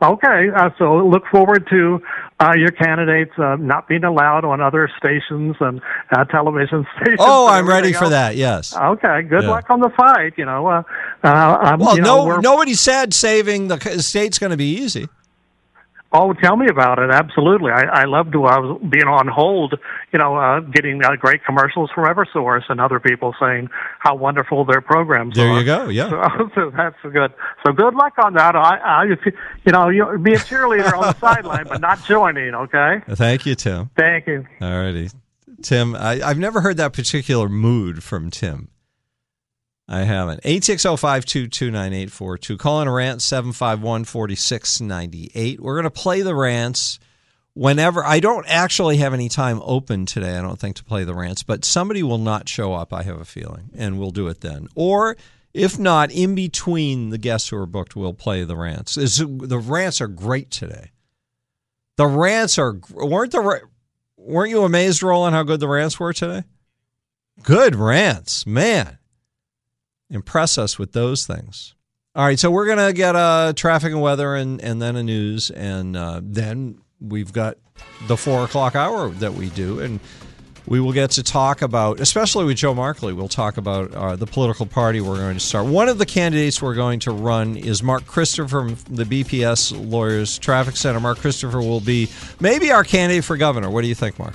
Okay, 0.00 0.48
uh, 0.56 0.70
so 0.78 0.98
look 1.04 1.24
forward 1.30 1.66
to 1.70 2.00
uh, 2.38 2.52
your 2.56 2.70
candidates 2.70 3.32
uh, 3.36 3.56
not 3.56 3.88
being 3.88 4.04
allowed 4.04 4.44
on 4.44 4.60
other 4.60 4.88
stations 4.96 5.56
and 5.58 5.80
uh, 6.12 6.24
television 6.26 6.86
stations. 6.96 7.18
Oh, 7.18 7.48
I'm 7.48 7.66
ready 7.66 7.88
everything 7.88 7.98
for 8.04 8.08
that. 8.10 8.36
Yes. 8.36 8.76
Okay, 8.76 9.22
good 9.22 9.42
Yeah. 9.42 9.50
luck 9.50 9.68
on 9.70 9.80
the 9.80 9.90
fight. 9.96 10.34
You 10.36 10.44
know, 10.44 10.68
uh, 10.68 10.82
uh, 11.24 11.58
um, 11.62 11.80
Well, 11.80 11.96
you 11.96 12.02
know, 12.02 12.28
no, 12.28 12.36
nobody 12.38 12.74
said 12.74 13.12
saving 13.12 13.68
the 13.68 13.78
state's 14.00 14.38
going 14.38 14.52
to 14.52 14.56
be 14.56 14.76
easy. 14.76 15.08
Oh, 16.10 16.32
tell 16.32 16.56
me 16.56 16.66
about 16.70 16.98
it. 16.98 17.10
Absolutely. 17.10 17.70
I, 17.70 17.82
I 17.82 18.04
loved 18.04 18.32
to, 18.32 18.44
I 18.46 18.58
was 18.58 18.80
being 18.88 19.06
on 19.06 19.28
hold, 19.28 19.74
you 20.10 20.18
know, 20.18 20.36
uh, 20.36 20.60
getting 20.60 21.04
uh, 21.04 21.16
great 21.16 21.44
commercials 21.44 21.90
from 21.94 22.04
Eversource 22.04 22.62
and 22.70 22.80
other 22.80 22.98
people 22.98 23.34
saying 23.38 23.68
how 23.98 24.14
wonderful 24.14 24.64
their 24.64 24.80
programs 24.80 25.34
There 25.34 25.46
are. 25.46 25.62
There 25.62 25.84
you 25.84 25.84
go. 25.84 25.88
Yeah. 25.90 26.08
So, 26.08 26.50
so 26.54 26.70
that's 26.74 26.96
good. 27.02 27.32
So 27.66 27.72
good 27.72 27.94
luck 27.94 28.14
on 28.24 28.32
that. 28.34 28.56
I, 28.56 28.76
I, 28.78 29.04
you 29.04 29.16
you 29.66 29.72
know, 29.72 29.90
you 29.90 30.16
be 30.18 30.32
a 30.32 30.38
cheerleader 30.38 30.94
on 30.94 31.02
the 31.02 31.14
sideline, 31.20 31.64
but 31.68 31.82
not 31.82 32.02
joining. 32.04 32.54
Okay. 32.54 33.02
Thank 33.10 33.44
you, 33.44 33.54
Tim. 33.54 33.90
Thank 33.94 34.26
you. 34.26 34.46
All 34.62 34.80
righty. 34.80 35.10
Tim, 35.60 35.94
I, 35.94 36.22
I've 36.22 36.38
never 36.38 36.62
heard 36.62 36.78
that 36.78 36.94
particular 36.94 37.50
mood 37.50 38.02
from 38.02 38.30
Tim. 38.30 38.70
I 39.88 40.00
haven't. 40.00 40.42
860-522-9842. 40.42 42.58
Call 42.58 42.82
in 42.82 42.90
rant 42.90 43.20
751-4698. 43.20 45.60
We're 45.60 45.74
going 45.74 45.84
to 45.84 45.90
play 45.90 46.20
the 46.20 46.34
rants 46.34 46.98
whenever. 47.54 48.04
I 48.04 48.20
don't 48.20 48.44
actually 48.46 48.98
have 48.98 49.14
any 49.14 49.30
time 49.30 49.62
open 49.64 50.04
today, 50.04 50.36
I 50.36 50.42
don't 50.42 50.60
think, 50.60 50.76
to 50.76 50.84
play 50.84 51.04
the 51.04 51.14
rants, 51.14 51.42
but 51.42 51.64
somebody 51.64 52.02
will 52.02 52.18
not 52.18 52.50
show 52.50 52.74
up, 52.74 52.92
I 52.92 53.02
have 53.04 53.18
a 53.18 53.24
feeling, 53.24 53.70
and 53.74 53.98
we'll 53.98 54.10
do 54.10 54.28
it 54.28 54.42
then. 54.42 54.68
Or 54.74 55.16
if 55.54 55.78
not, 55.78 56.12
in 56.12 56.34
between 56.34 57.08
the 57.08 57.16
guests 57.16 57.48
who 57.48 57.56
are 57.56 57.64
booked, 57.64 57.96
we'll 57.96 58.12
play 58.12 58.44
the 58.44 58.56
rants. 58.56 58.98
It's- 58.98 59.16
the 59.18 59.58
rants 59.58 60.02
are 60.02 60.08
great 60.08 60.50
today. 60.50 60.90
The 61.96 62.06
rants 62.06 62.58
are 62.58 62.78
weren't 62.92 63.32
the 63.32 63.62
weren't 64.16 64.50
you 64.50 64.64
amazed, 64.64 65.02
Roland, 65.02 65.34
how 65.34 65.42
good 65.42 65.60
the 65.60 65.66
rants 65.66 65.98
were 65.98 66.12
today? 66.12 66.44
Good 67.42 67.74
rants, 67.74 68.46
man. 68.46 68.97
Impress 70.10 70.58
us 70.58 70.78
with 70.78 70.92
those 70.92 71.26
things. 71.26 71.74
All 72.14 72.24
right, 72.24 72.38
so 72.38 72.50
we're 72.50 72.66
gonna 72.66 72.92
get 72.92 73.14
uh, 73.14 73.52
traffic 73.54 73.92
and 73.92 74.00
weather, 74.00 74.34
and 74.34 74.60
and 74.60 74.82
then 74.82 74.96
a 74.96 75.02
news, 75.02 75.50
and 75.50 75.96
uh, 75.96 76.20
then 76.22 76.80
we've 77.00 77.32
got 77.32 77.58
the 78.06 78.16
four 78.16 78.44
o'clock 78.44 78.74
hour 78.74 79.10
that 79.10 79.34
we 79.34 79.50
do, 79.50 79.78
and 79.80 80.00
we 80.68 80.80
will 80.80 80.92
get 80.92 81.12
to 81.12 81.22
talk 81.22 81.62
about, 81.62 81.98
especially 81.98 82.44
with 82.44 82.58
Joe 82.58 82.74
Markley, 82.74 83.12
we'll 83.12 83.28
talk 83.28 83.56
about 83.56 83.92
uh, 83.94 84.16
the 84.16 84.26
political 84.26 84.66
party 84.66 85.00
we're 85.00 85.16
going 85.16 85.34
to 85.34 85.40
start. 85.40 85.66
One 85.66 85.88
of 85.88 85.98
the 85.98 86.04
candidates 86.04 86.60
we're 86.60 86.74
going 86.74 87.00
to 87.00 87.10
run 87.10 87.56
is 87.56 87.82
Mark 87.82 88.06
Christopher 88.06 88.48
from 88.48 88.76
the 88.90 89.04
BPS 89.04 89.90
Lawyers 89.90 90.38
Traffic 90.38 90.76
Center. 90.76 91.00
Mark 91.00 91.18
Christopher 91.18 91.60
will 91.60 91.80
be 91.80 92.08
maybe 92.38 92.70
our 92.70 92.84
candidate 92.84 93.24
for 93.24 93.36
governor. 93.36 93.70
What 93.70 93.82
do 93.82 93.88
you 93.88 93.94
think, 93.94 94.18
Mark? 94.18 94.34